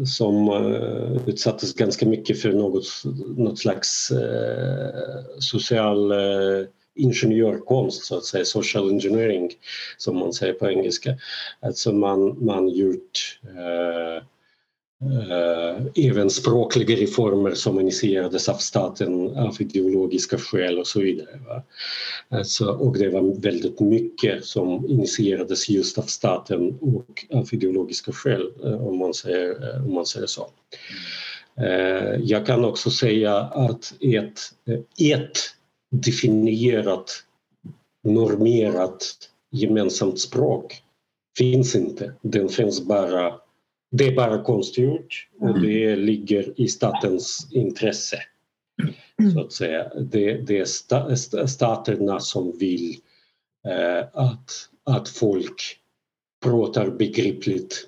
som 0.06 0.50
uh, 0.50 1.30
utsattes 1.30 1.74
ganska 1.74 2.06
mycket 2.06 2.42
för 2.42 2.52
något, 2.52 2.86
något 3.38 3.60
slags 3.60 4.12
uh, 4.12 5.40
social 5.40 6.12
uh, 6.12 6.66
ingenjörkonst 6.96 8.06
så 8.06 8.18
att 8.18 8.26
säga, 8.26 8.46
social 8.46 8.90
engineering 8.90 9.52
som 9.98 10.18
man 10.20 10.34
säger 10.34 10.54
på 10.54 10.70
engelska. 10.70 11.16
Alltså 11.60 11.92
man, 11.92 12.46
man 12.46 12.70
gjort 12.70 13.40
Eh, 13.44 14.24
Eh, 15.12 16.06
även 16.06 16.30
språkliga 16.30 16.96
reformer 16.96 17.54
som 17.54 17.80
initierades 17.80 18.50
av 18.50 18.58
staten 18.58 19.38
av 19.38 19.62
ideologiska 19.62 20.38
skäl 20.38 20.80
och 20.80 20.88
så 20.88 21.02
vidare. 21.02 21.40
Va? 21.48 21.64
Alltså, 22.30 22.72
och 22.72 22.98
det 22.98 23.10
var 23.10 23.42
väldigt 23.42 23.80
mycket 23.80 24.46
som 24.46 24.90
initierades 24.90 25.70
just 25.70 25.98
av 25.98 26.04
staten 26.04 26.78
och 26.82 27.26
av 27.34 27.48
ideologiska 27.52 28.12
skäl 28.12 28.54
eh, 28.64 28.88
om 28.88 28.98
man 28.98 29.14
säger, 29.14 29.76
eh, 29.76 29.86
om 29.86 29.94
man 29.94 30.06
säger 30.06 30.28
så. 30.28 30.50
Jag 32.20 32.46
kan 32.46 32.66
också 32.66 32.90
säga 32.90 33.36
att 33.38 33.94
ett, 34.02 34.40
ett 35.00 35.38
definierat, 35.92 37.24
normerat 38.04 39.14
gemensamt 39.52 40.20
språk 40.20 40.84
finns 41.38 41.76
inte. 41.76 42.14
Den 42.22 42.50
finns 42.50 42.82
bara 42.82 43.34
det 43.96 44.08
är 44.08 44.16
bara 44.16 44.44
konstgjort 44.44 45.28
och 45.40 45.50
mm. 45.50 45.62
det 45.62 45.96
ligger 45.96 46.62
i 46.62 46.68
statens 46.68 47.48
intresse. 47.52 48.18
Så 49.34 49.42
att 49.42 49.52
säga. 49.52 49.92
Det, 50.02 50.34
det 50.34 50.60
är 50.60 51.46
staterna 51.46 52.20
som 52.20 52.58
vill 52.58 52.98
eh, 53.68 54.06
att, 54.14 54.52
att 54.84 55.10
folk 55.10 55.62
pratar 56.44 56.90
begripligt 56.90 57.88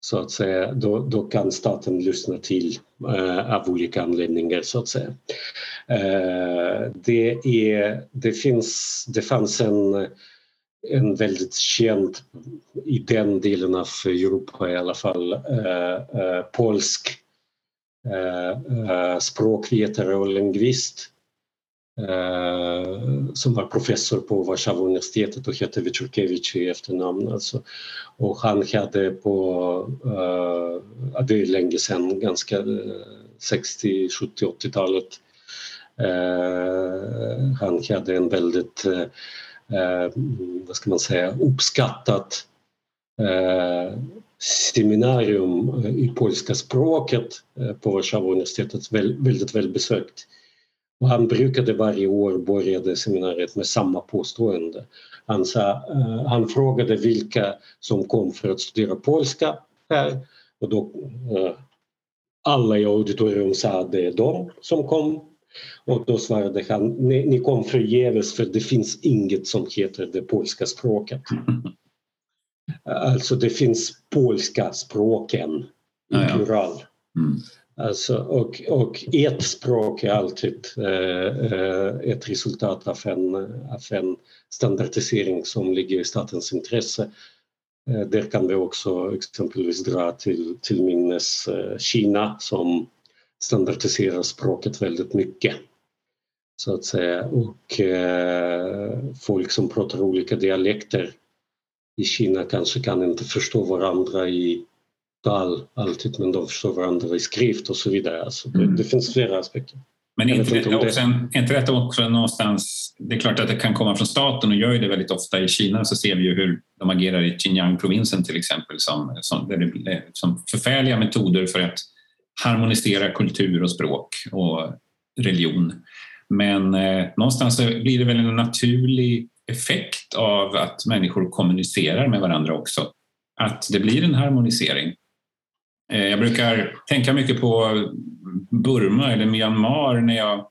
så 0.00 0.18
att 0.18 0.30
säga, 0.30 0.72
då, 0.72 0.98
då 0.98 1.22
kan 1.22 1.52
staten 1.52 1.98
lyssna 1.98 2.38
till 2.38 2.78
eh, 3.08 3.54
av 3.54 3.70
olika 3.70 4.02
anledningar 4.02 4.62
så 4.62 4.78
att 4.78 4.88
säga. 4.88 5.14
Eh, 5.88 6.92
det, 6.94 7.30
är, 7.44 8.02
det, 8.12 8.32
finns, 8.32 9.04
det 9.08 9.22
fanns 9.22 9.60
en 9.60 10.06
en 10.90 11.14
väldigt 11.14 11.54
känd 11.54 12.16
i 12.84 12.98
den 12.98 13.40
delen 13.40 13.74
av 13.74 13.88
Europa 14.04 14.70
i 14.70 14.76
alla 14.76 14.94
fall 14.94 15.32
eh, 15.32 16.20
eh, 16.20 16.42
polsk 16.52 17.18
eh, 18.06 18.50
eh 18.90 19.18
språkvetare 19.18 20.14
och 20.14 20.28
lingvist 20.28 21.10
eh, 21.98 23.32
som 23.34 23.54
var 23.54 23.66
professor 23.66 24.20
på 24.20 24.42
Warszawa 24.42 24.80
universitetet 24.80 25.48
och 25.48 25.54
hette 25.54 25.80
Wyczurkiewicz 25.80 26.56
i 26.56 26.68
efternamn. 26.68 27.28
Alltså. 27.28 27.62
Och 28.16 28.38
han 28.38 28.62
hade 28.72 29.10
på, 29.10 29.90
eh, 30.04 31.24
det 31.24 31.42
är 31.42 31.46
länge 31.46 31.78
sedan, 31.78 32.20
ganska 32.20 32.64
60, 33.38 34.08
70, 34.08 34.46
80-talet. 34.46 35.20
Han 37.60 37.82
hade 37.88 38.16
en 38.16 38.28
väldigt 38.28 38.84
eh, 38.86 39.02
Eh, 39.72 40.12
vad 40.66 40.76
ska 40.76 40.90
man 40.90 40.98
säga, 40.98 41.36
uppskattat 41.40 42.46
eh, 43.20 43.98
seminarium 44.72 45.84
eh, 45.84 45.90
i 45.90 46.12
polska 46.16 46.54
språket 46.54 47.28
eh, 47.60 47.72
på 47.72 47.90
Warszawa 47.90 48.32
universitetet, 48.32 48.92
väldigt 48.92 49.54
välbesökt. 49.54 50.26
Och 51.00 51.08
han 51.08 51.28
brukade 51.28 51.72
varje 51.72 52.06
år 52.06 52.38
börja 52.38 52.96
seminariet 52.96 53.56
med 53.56 53.66
samma 53.66 54.00
påstående. 54.00 54.84
Han, 55.26 55.44
sa, 55.44 55.82
han 56.28 56.48
frågade 56.48 56.96
vilka 56.96 57.54
som 57.80 58.04
kom 58.04 58.32
för 58.32 58.48
att 58.48 58.60
studera 58.60 58.96
polska 58.96 59.58
här 59.90 60.18
och 60.60 60.68
då 60.68 60.90
alla 62.42 62.78
i 62.78 62.84
auditorium 62.84 63.54
sa 63.54 63.80
att 63.80 63.92
det 63.92 64.06
är 64.06 64.12
de 64.12 64.50
som 64.60 64.88
kom 64.88 65.35
och 65.84 66.04
då 66.06 66.18
svarade 66.18 66.64
han, 66.68 66.88
ni, 66.88 67.26
ni 67.26 67.40
kom 67.40 67.64
förgäves 67.64 68.34
för 68.34 68.46
det 68.46 68.60
finns 68.60 69.00
inget 69.02 69.46
som 69.46 69.66
heter 69.70 70.06
det 70.12 70.22
polska 70.22 70.66
språket. 70.66 71.22
Alltså 72.84 73.36
det 73.36 73.50
finns 73.50 73.92
polska 74.10 74.72
språken 74.72 75.50
i 76.14 76.32
plural. 76.32 76.82
Mm. 77.16 77.38
Alltså, 77.76 78.16
och, 78.16 78.62
och 78.68 79.04
ett 79.12 79.42
språk 79.42 80.04
är 80.04 80.10
alltid 80.10 80.66
eh, 80.76 82.10
ett 82.10 82.28
resultat 82.28 82.88
av 82.88 82.98
en, 83.04 83.34
av 83.34 83.82
en 83.90 84.16
standardisering 84.50 85.44
som 85.44 85.72
ligger 85.72 86.00
i 86.00 86.04
statens 86.04 86.52
intresse. 86.52 87.10
Eh, 87.90 88.00
där 88.00 88.30
kan 88.30 88.48
vi 88.48 88.54
också 88.54 89.14
exempelvis 89.14 89.84
dra 89.84 90.12
till, 90.12 90.56
till 90.60 90.82
minnes 90.82 91.48
eh, 91.48 91.78
Kina 91.78 92.36
som 92.38 92.86
standardiserar 93.42 94.22
språket 94.22 94.82
väldigt 94.82 95.14
mycket. 95.14 95.56
Så 96.62 96.74
att 96.74 96.84
säga. 96.84 97.24
Och 97.24 97.80
eh, 97.80 98.98
folk 99.20 99.50
som 99.50 99.68
pratar 99.68 100.00
olika 100.00 100.36
dialekter 100.36 101.12
i 101.96 102.04
Kina 102.04 102.44
kanske 102.44 102.80
kan 102.80 103.02
inte 103.02 103.24
förstå 103.24 103.64
varandra 103.64 104.28
i 104.28 104.64
tal 105.24 105.66
alltid 105.74 106.20
men 106.20 106.32
de 106.32 106.46
förstår 106.46 106.72
varandra 106.72 107.16
i 107.16 107.20
skrift 107.20 107.70
och 107.70 107.76
så 107.76 107.90
vidare. 107.90 108.22
Alltså 108.22 108.48
det, 108.48 108.62
mm. 108.62 108.76
det 108.76 108.84
finns 108.84 109.12
flera 109.12 109.38
aspekter. 109.38 109.78
Men 110.16 110.28
inte, 110.28 110.54
det 110.54 110.76
också 110.76 111.00
en, 111.00 111.30
inte 111.34 111.54
detta 111.54 111.72
också 111.72 112.08
någonstans, 112.08 112.94
det 112.98 113.14
är 113.14 113.20
klart 113.20 113.40
att 113.40 113.48
det 113.48 113.56
kan 113.56 113.74
komma 113.74 113.96
från 113.96 114.06
staten 114.06 114.50
och 114.50 114.56
gör 114.56 114.72
ju 114.72 114.78
det 114.78 114.88
väldigt 114.88 115.10
ofta. 115.10 115.40
I 115.40 115.48
Kina 115.48 115.84
så 115.84 115.96
ser 115.96 116.16
vi 116.16 116.22
ju 116.22 116.34
hur 116.34 116.60
de 116.78 116.90
agerar 116.90 117.22
i 117.22 117.38
Xinjiang-provinsen 117.38 118.24
till 118.24 118.36
exempel 118.36 118.76
som, 118.78 119.18
som, 119.20 119.72
som 120.12 120.42
förfärliga 120.50 120.98
metoder 120.98 121.46
för 121.46 121.60
att 121.60 121.78
harmonisera 122.44 123.12
kultur 123.12 123.62
och 123.62 123.70
språk 123.70 124.08
och 124.32 124.72
religion. 125.20 125.72
Men 126.28 126.74
eh, 126.74 127.06
någonstans 127.16 127.56
blir 127.56 127.98
det 127.98 128.04
väl 128.04 128.18
en 128.18 128.36
naturlig 128.36 129.28
effekt 129.46 130.14
av 130.14 130.56
att 130.56 130.86
människor 130.86 131.30
kommunicerar 131.30 132.08
med 132.08 132.20
varandra 132.20 132.54
också. 132.54 132.92
Att 133.40 133.68
det 133.72 133.80
blir 133.80 134.04
en 134.04 134.14
harmonisering. 134.14 134.94
Eh, 135.92 136.06
jag 136.06 136.18
brukar 136.18 136.74
tänka 136.88 137.12
mycket 137.12 137.40
på 137.40 137.70
Burma 138.50 139.12
eller 139.12 139.26
Myanmar 139.26 140.00
när 140.00 140.16
jag, 140.16 140.48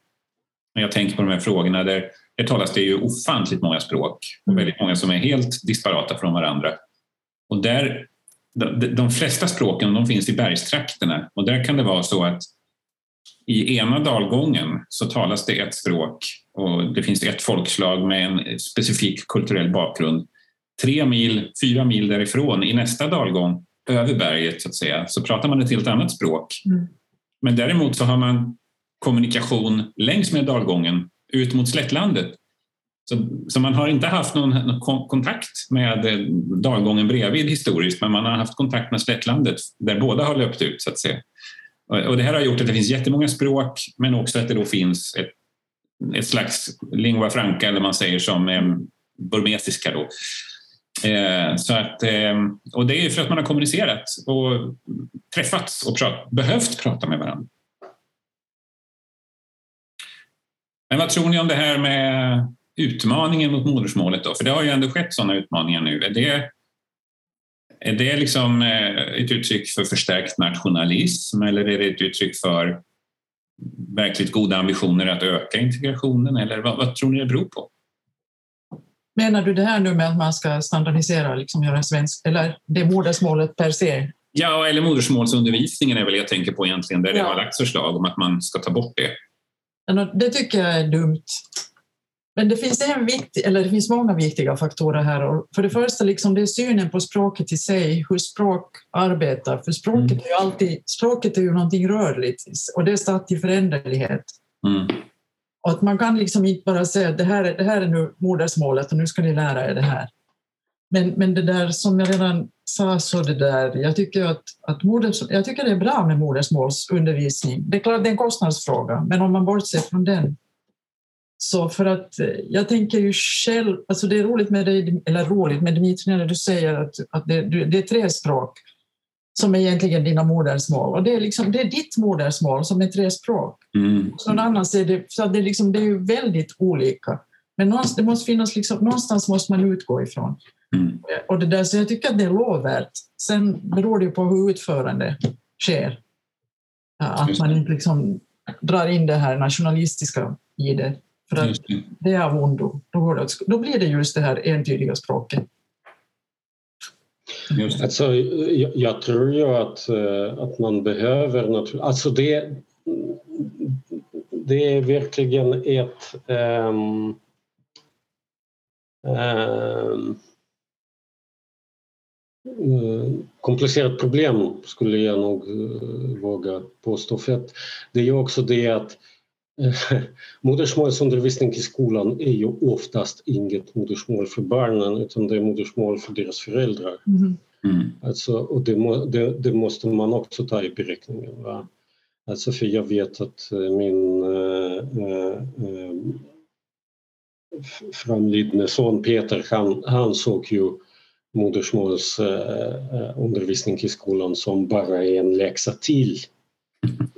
när 0.76 0.82
jag 0.82 0.92
tänker 0.92 1.16
på 1.16 1.22
de 1.22 1.32
här 1.32 1.40
frågorna. 1.40 1.84
Där, 1.84 2.10
där 2.38 2.48
talas 2.48 2.74
det 2.74 2.82
ju 2.82 3.02
ofantligt 3.02 3.62
många 3.62 3.80
språk 3.80 4.18
och 4.46 4.58
väldigt 4.58 4.80
många 4.80 4.96
som 4.96 5.12
är 5.12 5.18
helt 5.18 5.68
disparata 5.68 6.18
från 6.18 6.34
varandra. 6.34 6.74
Och 7.50 7.62
där, 7.62 8.08
de, 8.56 8.96
de 8.96 9.12
flesta 9.12 9.48
språken 9.48 9.94
de 9.94 10.06
finns 10.06 10.30
i 10.30 10.34
bergstrakterna 10.34 11.30
och 11.34 11.46
där 11.46 11.64
kan 11.64 11.78
det 11.78 11.84
vara 11.84 12.04
så 12.04 12.24
att 12.24 12.42
i 13.48 13.78
ena 13.78 14.00
dalgången 14.00 14.68
så 14.90 15.06
talas 15.06 15.46
det 15.46 15.60
ett 15.60 15.76
språk 15.76 16.18
och 16.54 16.94
det 16.94 17.04
finns 17.04 17.24
ett 17.24 17.42
folkslag 17.42 18.08
med 18.08 18.26
en 18.26 18.60
specifik 18.60 19.28
kulturell 19.28 19.72
bakgrund. 19.72 20.28
Tre 20.82 21.06
mil, 21.06 21.52
fyra 21.62 21.86
mil 21.86 22.08
därifrån 22.08 22.64
i 22.64 22.74
nästa 22.74 23.08
dalgång 23.08 23.66
över 23.90 24.16
berget 24.16 24.62
så 24.62 24.70
att 24.70 24.76
säga 24.76 25.08
så 25.08 25.22
pratar 25.22 25.50
man 25.50 25.62
ett 25.62 25.70
helt 25.70 25.88
annat 25.88 26.12
språk. 26.12 26.48
Mm. 26.66 26.88
Men 27.42 27.56
däremot 27.56 27.96
så 27.96 28.06
har 28.06 28.18
man 28.18 28.58
kommunikation 29.00 29.94
längs 29.96 30.34
med 30.34 30.46
dalgången 30.46 31.10
ut 31.34 31.54
mot 31.54 31.70
slättlandet. 31.70 32.36
Så, 33.10 33.28
så 33.48 33.60
man 33.60 33.74
har 33.74 33.88
inte 33.88 34.08
haft 34.08 34.36
någon, 34.36 34.50
någon, 34.50 35.08
kontakt 35.08 35.52
med 35.70 36.06
eh, 36.06 36.20
dalgången 36.62 37.08
bredvid 37.08 37.50
historiskt 37.50 38.02
men 38.02 38.12
man 38.12 38.26
har 38.26 38.32
haft 38.32 38.56
kontakt 38.56 38.92
med 38.92 39.02
slättlandet 39.02 39.56
där 39.80 40.00
båda 40.00 40.24
har 40.24 40.36
löpt 40.36 40.62
ut 40.62 40.82
så 40.82 40.90
att 40.90 41.00
säga. 41.00 41.22
Och 42.08 42.18
det 42.18 42.24
här 42.24 42.34
har 42.34 42.42
gjort 42.42 42.62
att 42.62 42.68
det 42.68 42.74
finns 42.74 42.90
jättemånga 42.90 43.28
språk 43.28 43.80
men 43.98 44.16
också 44.16 44.40
att 44.40 44.48
det 44.48 44.54
då 44.54 44.66
finns 44.66 45.16
ett, 45.16 45.30
ett 46.16 46.28
slags 46.28 46.78
lingua 46.92 47.30
franca 47.30 47.68
eller 47.68 47.82
man 47.82 47.94
säger 47.94 48.20
som 48.20 48.50
eh, 48.50 48.62
burmesiska 49.32 49.92
då. 49.92 50.08
Eh, 51.10 51.56
så 51.56 51.74
att, 51.74 52.04
eh, 52.04 52.36
och 52.74 52.86
det 52.86 53.06
är 53.06 53.10
för 53.10 53.22
att 53.22 53.30
man 53.30 53.38
har 53.38 53.46
kommunicerat 53.46 54.04
och 54.28 54.76
träffats 55.36 55.88
och 55.88 55.98
prat, 55.98 56.32
behövt 56.32 56.84
prata 56.84 57.08
med 57.08 57.20
varandra. 57.20 57.48
Men 60.90 61.00
vad 61.00 61.10
tror 61.10 61.30
ni 61.30 61.40
om 61.40 61.48
det 61.48 61.56
här 61.56 61.78
med 61.78 62.56
utmaningen 62.78 63.52
mot 63.52 63.66
modersmålet? 63.66 64.24
Då? 64.24 64.36
För 64.36 64.44
det 64.44 64.52
har 64.52 64.64
ju 64.64 64.70
ändå 64.70 64.90
skett 64.90 65.14
sådana 65.14 65.36
utmaningar 65.36 65.82
nu. 65.82 66.02
Är 66.02 66.10
det, 66.10 66.50
är 67.80 67.94
det 67.94 68.18
liksom 68.18 68.62
eh, 68.62 69.24
ett 69.24 69.32
uttryck 69.32 69.70
för 69.70 69.84
förstärkt 69.84 70.38
nationalism 70.38 71.42
eller 71.42 71.70
är 71.70 71.78
det 71.78 71.88
ett 71.88 72.02
uttryck 72.02 72.36
för 72.44 72.82
verkligt 73.96 74.32
goda 74.32 74.58
ambitioner 74.58 75.08
att 75.08 75.24
öka 75.24 75.60
integrationen? 75.60 76.38
Eller 76.38 76.58
vad, 76.58 76.78
vad 76.78 76.96
tror 76.96 77.10
ni 77.10 77.20
det 77.20 77.26
beror 77.26 77.46
på? 77.46 77.70
Menar 79.16 79.42
du 79.42 79.54
det 79.54 79.64
här 79.64 79.80
nu 79.80 79.94
med 79.94 80.10
att 80.10 80.18
man 80.18 80.34
ska 80.34 80.62
standardisera, 80.62 81.36
liksom 81.36 81.64
göra 81.64 81.84
svensk, 81.84 82.28
eller 82.28 82.58
det 82.66 82.86
modersmålet 82.86 83.56
per 83.56 83.72
se? 83.72 84.12
Ja, 84.32 84.68
eller 84.68 84.82
modersmålsundervisningen 84.82 85.98
är 85.98 86.06
väl 86.06 86.16
jag 86.16 86.28
tänker 86.28 86.52
på 86.52 86.66
egentligen, 86.66 87.02
där 87.02 87.10
ja. 87.10 87.16
det 87.16 87.30
har 87.30 87.36
lagts 87.36 87.58
förslag 87.58 87.96
om 87.96 88.06
att 88.06 88.18
man 88.18 88.42
ska 88.42 88.60
ta 88.60 88.72
bort 88.72 88.94
det. 88.96 89.12
Det 90.14 90.30
tycker 90.30 90.58
jag 90.58 90.80
är 90.80 90.88
dumt. 90.88 91.24
Men 92.36 92.50
det 92.50 92.58
finns, 92.58 92.82
en 92.82 93.06
viktig, 93.06 93.46
eller 93.46 93.64
det 93.64 93.70
finns 93.70 93.90
många 93.90 94.14
viktiga 94.14 94.58
faktorer 94.58 95.02
här. 95.02 95.42
För 95.56 95.64
det 95.64 95.70
första 95.70 96.04
liksom 96.04 96.34
det 96.34 96.42
är 96.42 96.46
synen 96.46 96.90
på 96.90 97.00
språket 97.00 97.52
i 97.52 97.58
sig, 97.58 98.06
hur 98.10 98.18
språk 98.18 98.70
arbetar. 98.92 99.62
För 99.66 99.72
språket 99.72 100.12
mm. 100.12 100.24
är 100.24 100.28
ju 100.28 100.34
alltid 100.34 100.84
språket 100.90 101.38
är 101.38 101.42
ju 101.42 101.54
någonting 101.54 101.88
rörligt 101.90 102.44
och 102.76 102.86
det 102.86 102.92
är 102.92 102.96
statt 102.96 103.32
i 103.32 103.38
föränderlighet. 103.38 104.24
Mm. 104.68 104.88
Och 105.64 105.72
att 105.72 105.82
man 105.82 105.98
kan 105.98 106.18
liksom 106.18 106.46
inte 106.46 106.64
bara 106.66 106.86
säga 106.86 107.10
att 107.10 107.18
det 107.18 107.24
här, 107.24 107.44
är, 107.44 107.58
det 107.58 107.64
här 107.64 107.82
är 107.82 107.88
nu 107.88 108.14
modersmålet 108.18 108.92
och 108.92 108.98
nu 108.98 109.08
ska 109.08 109.22
ni 109.22 109.34
lära 109.34 109.70
er 109.70 109.76
det 109.76 109.82
här. 109.82 110.10
Men, 110.90 111.10
men 111.10 111.34
det 111.34 111.42
där 111.42 111.70
som 111.70 112.00
jag 112.00 112.14
redan 112.14 112.48
sa, 112.66 113.00
så 113.00 113.22
det 113.22 113.36
där, 113.36 113.76
jag 113.76 113.96
tycker, 113.96 114.26
att, 114.26 114.44
att 114.68 114.84
moders, 114.84 115.24
jag 115.30 115.46
tycker 115.46 115.64
det 115.64 115.72
är 115.72 115.80
bra 115.80 116.08
med 116.08 116.20
modersmålsundervisning. 116.20 117.70
Det 117.70 117.78
är 117.78 117.82
klart 117.82 118.04
det 118.04 118.10
är 118.10 118.12
en 118.12 118.18
kostnadsfråga, 118.18 119.06
men 119.08 119.22
om 119.22 119.32
man 119.32 119.46
bortser 119.46 119.80
från 119.80 120.04
den 120.04 120.38
så 121.38 121.70
för 121.70 121.86
att 121.86 122.20
eh, 122.20 122.28
jag 122.50 122.70
tänker 122.70 123.00
ju 123.00 123.14
själv, 123.14 123.78
alltså 123.88 124.08
det 124.08 124.20
är 124.20 124.24
roligt 124.24 124.50
med 124.50 124.66
dig, 124.66 125.04
eller 125.06 125.26
roligt 125.26 125.62
med 125.62 125.76
Dimitri 125.76 126.18
när 126.18 126.26
du 126.26 126.36
säger 126.36 126.74
att, 126.74 126.96
att 127.10 127.26
det, 127.28 127.42
det 127.42 127.78
är 127.78 127.82
tre 127.82 128.10
språk 128.10 128.60
som 129.40 129.56
är 129.56 129.60
egentligen 129.60 130.04
dina 130.04 130.24
modersmål. 130.24 130.98
Och 130.98 131.04
det 131.04 131.16
är, 131.16 131.20
liksom, 131.20 131.52
det 131.52 131.62
är 131.62 131.72
ditt 131.72 131.98
modersmål 131.98 132.66
som 132.66 132.82
är 132.82 132.88
tre 132.88 133.12
språk. 133.12 133.60
Mm. 133.76 134.14
Så 134.18 134.30
någon 134.30 134.40
annan 134.40 134.66
säger 134.66 134.86
det, 134.86 135.06
så 135.08 135.26
det, 135.26 135.40
är 135.40 135.44
liksom, 135.44 135.72
det 135.72 135.80
är 135.80 135.84
ju 135.84 136.06
väldigt 136.06 136.56
olika. 136.58 137.20
Men 137.58 137.70
någonstans, 137.70 137.96
det 137.96 138.04
måste 138.04 138.26
finnas 138.26 138.56
liksom, 138.56 138.78
någonstans 138.78 139.30
måste 139.30 139.52
man 139.52 139.72
utgå 139.72 140.02
ifrån. 140.02 140.36
Mm. 140.76 141.00
Och 141.28 141.40
det 141.40 141.46
där, 141.46 141.64
så 141.64 141.78
jag 141.78 141.88
tycker 141.88 142.10
att 142.10 142.18
det 142.18 142.24
är 142.24 142.30
lovvärt. 142.30 142.92
Sen 143.22 143.70
beror 143.70 144.00
det 144.00 144.06
ju 144.06 144.12
på 144.12 144.24
hur 144.24 144.50
utförande 144.50 145.18
sker. 145.64 146.00
Att 147.00 147.40
man 147.40 147.52
inte 147.52 147.72
liksom 147.72 148.20
drar 148.62 148.88
in 148.88 149.06
det 149.06 149.16
här 149.16 149.38
nationalistiska 149.38 150.36
i 150.58 150.74
det. 150.74 150.96
För 151.30 151.38
att 151.38 151.64
det. 151.68 151.84
det 152.00 152.14
är 152.14 152.22
av 152.22 152.44
ondo. 152.44 152.82
Då, 152.90 153.28
då 153.48 153.58
blir 153.58 153.80
det 153.80 153.86
just 153.86 154.16
det 154.16 154.22
här 154.22 154.48
entydiga 154.48 154.96
språket. 154.96 155.44
Alltså, 157.82 158.14
jag, 158.14 158.72
jag, 158.76 159.02
tror 159.02 159.34
ju 159.34 159.46
att, 159.46 159.90
eh, 159.90 160.40
att 160.40 160.60
man 160.60 160.84
behöver... 160.84 161.82
Alltså 161.82 162.10
det, 162.10 162.56
det 164.30 164.78
är 164.78 164.82
verkligen 164.82 165.54
ett 165.54 166.16
um, 166.28 167.16
um, 169.08 170.20
komplicerat 173.42 174.00
problem 174.00 174.58
skulle 174.64 174.98
jag 174.98 175.20
nog 175.20 175.48
uh, 175.48 176.20
våga 176.22 176.64
påstå. 176.84 177.18
För 177.18 177.34
att 177.34 177.54
det 177.92 178.00
är 178.00 178.04
ju 178.04 178.12
också 178.12 178.42
det 178.42 178.68
att 178.68 178.98
Modersmålsundervisning 180.42 181.50
i 181.50 181.60
skolan 181.60 182.22
är 182.22 182.32
ju 182.32 182.46
oftast 182.46 183.24
inget 183.26 183.76
modersmål 183.76 184.28
för 184.28 184.42
barnen 184.42 184.98
utan 184.98 185.28
det 185.28 185.36
är 185.36 185.42
modersmål 185.42 186.00
för 186.00 186.14
deras 186.14 186.40
föräldrar. 186.40 186.98
Mm. 187.08 187.38
Mm. 187.64 187.92
Alltså, 188.02 188.38
och 188.38 188.62
det, 188.62 188.76
må, 188.76 189.06
det, 189.06 189.40
det, 189.40 189.54
måste 189.54 189.88
man 189.88 190.14
också 190.14 190.48
ta 190.48 190.64
i 190.64 190.70
beräkningen. 190.70 191.44
Va? 191.44 191.68
Alltså 192.28 192.52
för 192.52 192.66
jag 192.66 192.84
vet 192.84 193.22
att 193.22 193.52
eh, 193.52 193.60
min 193.60 194.24
äh, 194.24 194.78
äh, 195.08 195.42
framlidne 197.94 198.68
son 198.68 199.04
Peter 199.04 199.46
han, 199.52 199.84
han 199.86 200.16
såg 200.16 200.52
ju 200.52 200.72
modersmålsundervisning 201.34 203.80
i 203.80 203.90
skolan 203.90 204.36
som 204.36 204.68
bara 204.68 205.06
är 205.06 205.20
en 205.20 205.38
läxa 205.38 205.72
till 205.72 206.18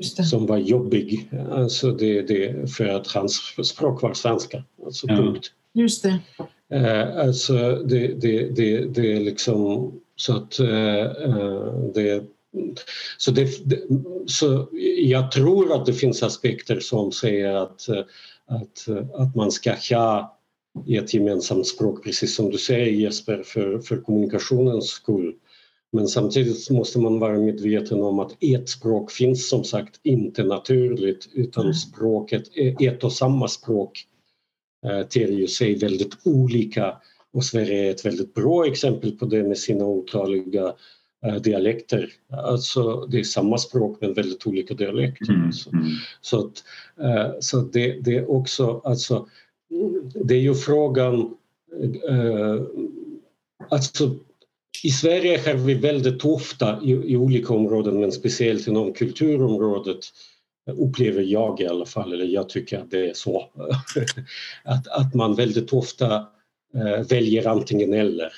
som 0.01 0.45
var 0.45 0.57
jobbig. 0.57 1.29
Alltså 1.51 1.91
det, 1.91 2.21
det, 2.21 2.71
för 2.71 2.87
att 2.87 3.07
hans 3.07 3.33
språk 3.63 4.01
var 4.01 4.13
svenska. 4.13 4.63
Alltså 4.85 5.07
punkt. 5.07 5.51
Just 5.73 6.03
det. 6.03 6.19
Alltså 7.15 7.75
det, 7.75 8.07
det, 8.07 8.55
det, 8.55 8.85
det 8.85 9.13
är 9.13 9.19
liksom 9.19 9.91
så 10.15 10.35
att 10.35 10.57
det 11.93 12.23
så, 13.17 13.31
det, 13.31 13.49
så 14.25 14.67
jag 14.97 15.31
tror 15.31 15.73
att 15.73 15.85
det 15.85 15.93
finns 15.93 16.23
aspekter 16.23 16.79
som 16.79 17.11
säger 17.11 17.53
att, 17.53 17.89
att, 18.45 18.87
att 19.13 19.35
man 19.35 19.51
ska 19.51 19.75
ha 19.89 20.37
ett 20.87 21.13
gemensamt 21.13 21.67
språk, 21.67 22.03
precis 22.03 22.35
som 22.35 22.49
du 22.49 22.57
säger 22.57 22.85
Jesper, 22.85 23.43
för, 23.45 23.79
för 23.79 23.97
kommunikationens 23.97 24.85
skull. 24.87 25.33
Men 25.91 26.07
samtidigt 26.07 26.69
måste 26.69 26.99
man 26.99 27.19
vara 27.19 27.39
medveten 27.39 28.01
om 28.01 28.19
att 28.19 28.43
ett 28.43 28.69
språk 28.69 29.11
finns 29.11 29.49
som 29.49 29.63
sagt 29.63 29.99
inte 30.03 30.43
naturligt 30.43 31.29
utan 31.33 31.63
mm. 31.63 31.73
språket, 31.73 32.43
ett 32.79 33.03
och 33.03 33.13
samma 33.13 33.47
språk 33.47 34.05
eh, 34.85 35.07
ter 35.07 35.27
ju 35.27 35.47
sig 35.47 35.75
väldigt 35.75 36.17
olika 36.23 36.97
och 37.33 37.45
Sverige 37.45 37.87
är 37.87 37.91
ett 37.91 38.05
väldigt 38.05 38.33
bra 38.33 38.67
exempel 38.67 39.11
på 39.11 39.25
det 39.25 39.43
med 39.43 39.57
sina 39.57 39.85
otaliga 39.85 40.73
eh, 41.25 41.35
dialekter. 41.35 42.09
Alltså 42.29 43.05
det 43.05 43.19
är 43.19 43.23
samma 43.23 43.57
språk 43.57 43.97
men 44.01 44.13
väldigt 44.13 44.47
olika 44.47 44.73
dialekter. 44.73 45.33
Mm. 45.33 45.51
Så, 45.51 45.69
mm. 45.69 45.85
så, 46.21 46.39
att, 46.39 46.63
eh, 47.01 47.31
så 47.39 47.61
det, 47.61 47.99
det 48.01 48.15
är 48.15 48.31
också 48.31 48.81
alltså 48.83 49.27
det 50.15 50.35
är 50.35 50.39
ju 50.39 50.53
frågan... 50.53 51.35
Eh, 52.09 52.61
alltså, 53.69 54.15
I 54.83 54.89
Sverige 54.89 55.41
har 55.45 55.53
vi 55.53 55.73
väldigt 55.73 56.25
ofta 56.25 56.81
i, 56.83 56.91
i, 56.91 57.17
olika 57.17 57.53
områden, 57.53 57.99
men 57.99 58.11
speciellt 58.11 58.67
inom 58.67 58.93
kulturområdet 58.93 59.99
upplever 60.67 61.21
jag 61.21 61.61
i 61.61 61.67
alla 61.67 61.85
fall, 61.85 62.13
eller 62.13 62.25
jag 62.25 62.49
tycker 62.49 62.79
att 62.79 62.91
det 62.91 63.09
är 63.09 63.13
så, 63.13 63.49
att, 64.63 64.87
att 64.87 65.13
man 65.13 65.35
väldigt 65.35 65.73
ofta 65.73 66.15
eh, 66.75 67.07
väljer 67.09 67.47
antingen 67.47 67.93
eller. 67.93 68.31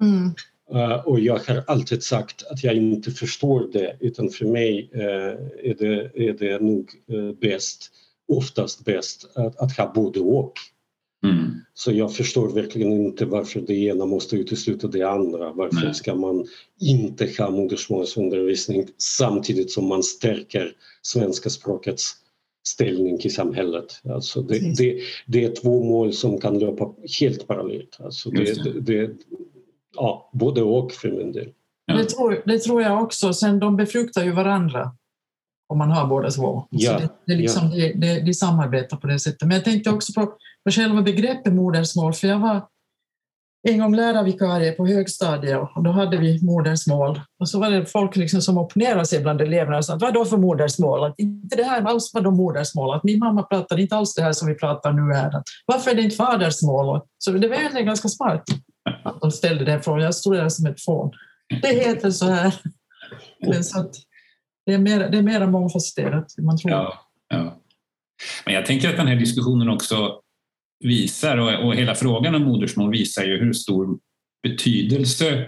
Mm. 0.00 0.34
Uh, 0.74 1.08
och 1.08 1.20
jag 1.20 1.38
har 1.38 1.64
alltid 1.66 2.02
sagt 2.02 2.46
att 2.50 2.64
jag 2.64 2.74
inte 2.74 3.10
förstår 3.10 3.68
det 3.72 3.96
utan 4.00 4.28
för 4.28 4.44
mig 4.44 4.90
uh, 4.94 5.02
är, 5.70 5.74
det, 5.78 6.10
är 6.14 6.32
det 6.32 6.62
nog 6.62 6.90
bäst 7.40 7.90
oftast 8.28 8.84
bäst 8.84 9.36
att, 9.36 9.56
att 9.56 9.76
ha 9.76 9.92
både 9.94 10.20
och. 10.20 10.52
Mm. 11.24 11.60
Så 11.74 11.92
jag 11.92 12.14
förstår 12.14 12.48
verkligen 12.48 12.92
inte 12.92 13.24
varför 13.24 13.60
det 13.60 13.74
ena 13.74 14.06
måste 14.06 14.36
utesluta 14.36 14.88
det 14.88 15.02
andra. 15.02 15.52
Varför 15.52 15.84
Nej. 15.84 15.94
ska 15.94 16.14
man 16.14 16.46
inte 16.80 17.28
ha 17.38 17.50
modersmålsundervisning 17.50 18.86
samtidigt 18.98 19.70
som 19.70 19.86
man 19.86 20.02
stärker 20.02 20.72
svenska 21.02 21.50
språkets 21.50 22.16
ställning 22.66 23.18
i 23.20 23.30
samhället. 23.30 24.00
Alltså 24.04 24.42
det, 24.42 24.76
det, 24.78 25.00
det 25.26 25.44
är 25.44 25.54
två 25.54 25.84
mål 25.84 26.12
som 26.12 26.40
kan 26.40 26.58
löpa 26.58 26.94
helt 27.20 27.46
parallellt. 27.46 27.96
Alltså 28.00 28.30
det, 28.30 28.64
det. 28.64 28.80
det, 28.80 29.10
ja, 29.94 30.30
både 30.32 30.62
och 30.62 30.92
för 30.92 31.10
min 31.10 31.32
del. 31.32 31.52
Det, 31.86 32.04
tror, 32.04 32.42
det 32.46 32.58
tror 32.58 32.82
jag 32.82 33.02
också. 33.02 33.32
Sen 33.32 33.58
de 33.58 33.76
befruktar 33.76 34.24
ju 34.24 34.32
varandra 34.32 34.92
om 35.68 35.78
man 35.78 35.90
har 35.90 36.06
båda 36.06 36.30
två. 36.30 36.66
Ja, 36.70 36.92
så 36.92 36.98
det, 36.98 37.08
det 37.26 37.34
liksom, 37.34 37.70
ja. 37.74 37.92
det, 37.94 38.20
de 38.20 38.34
samarbetar 38.34 38.96
på 38.96 39.06
det 39.06 39.18
sättet. 39.18 39.42
Men 39.42 39.50
jag 39.50 39.64
tänkte 39.64 39.90
också 39.90 40.12
på, 40.12 40.26
på 40.64 40.70
själva 40.70 41.02
begreppet 41.02 41.52
modersmål, 41.52 42.14
för 42.14 42.28
jag 42.28 42.38
var 42.38 42.62
en 43.68 43.78
gång 43.78 43.96
lärarvikarie 43.96 44.72
på 44.72 44.86
högstadiet 44.86 45.60
och 45.74 45.82
då 45.82 45.90
hade 45.90 46.16
vi 46.16 46.44
modersmål. 46.44 47.20
Och 47.40 47.48
så 47.48 47.60
var 47.60 47.70
det 47.70 47.86
folk 47.86 48.16
liksom 48.16 48.42
som 48.42 48.58
opponerade 48.58 49.06
sig 49.06 49.20
bland 49.20 49.40
eleverna 49.40 49.76
och 49.76 49.84
sa 49.84 49.96
vad 50.00 50.14
då 50.14 50.24
för 50.24 50.36
modersmål? 50.36 51.04
Att 51.04 51.18
inte 51.18 51.56
det 51.56 51.62
här 51.62 51.82
alls 51.82 52.14
var 52.14 52.20
då 52.20 52.30
modersmål. 52.30 52.94
Att 52.94 53.04
min 53.04 53.18
mamma 53.18 53.42
pratade 53.42 53.82
inte 53.82 53.96
alls 53.96 54.14
det 54.14 54.22
här 54.22 54.32
som 54.32 54.48
vi 54.48 54.54
pratar 54.54 54.92
nu 54.92 55.14
här. 55.14 55.42
Varför 55.66 55.90
är 55.90 55.94
det 55.94 56.02
inte 56.02 56.16
fadersmål? 56.16 57.00
Så 57.18 57.30
det 57.30 57.48
var 57.48 57.56
egentligen 57.56 57.86
ganska 57.86 58.08
smart 58.08 58.44
att 59.04 59.20
de 59.20 59.30
ställde 59.30 59.64
den 59.64 59.82
frågan. 59.82 60.02
Jag 60.02 60.14
stod 60.14 60.36
där 60.36 60.48
som 60.48 60.66
ett 60.66 60.84
fån. 60.84 61.10
Det 61.62 61.68
heter 61.68 62.10
så 62.10 62.26
här. 62.26 62.54
Så 63.62 63.80
att, 63.80 63.94
det 64.68 64.74
är 64.74 64.78
mer, 64.78 64.98
det 64.98 65.18
är 65.18 65.22
mer 65.22 65.46
mångfacetterat 65.46 66.38
än 66.38 66.44
man 66.44 66.58
tror. 66.58 66.72
Ja, 66.72 67.10
ja. 67.28 67.62
Men 68.44 68.54
jag 68.54 68.66
tänker 68.66 68.90
att 68.90 68.96
den 68.96 69.06
här 69.06 69.16
diskussionen 69.16 69.68
också 69.68 70.20
visar, 70.84 71.36
och, 71.38 71.66
och 71.66 71.74
hela 71.74 71.94
frågan 71.94 72.34
om 72.34 72.42
modersmål 72.42 72.90
visar 72.90 73.24
ju 73.24 73.38
hur 73.38 73.52
stor 73.52 73.98
betydelse 74.42 75.46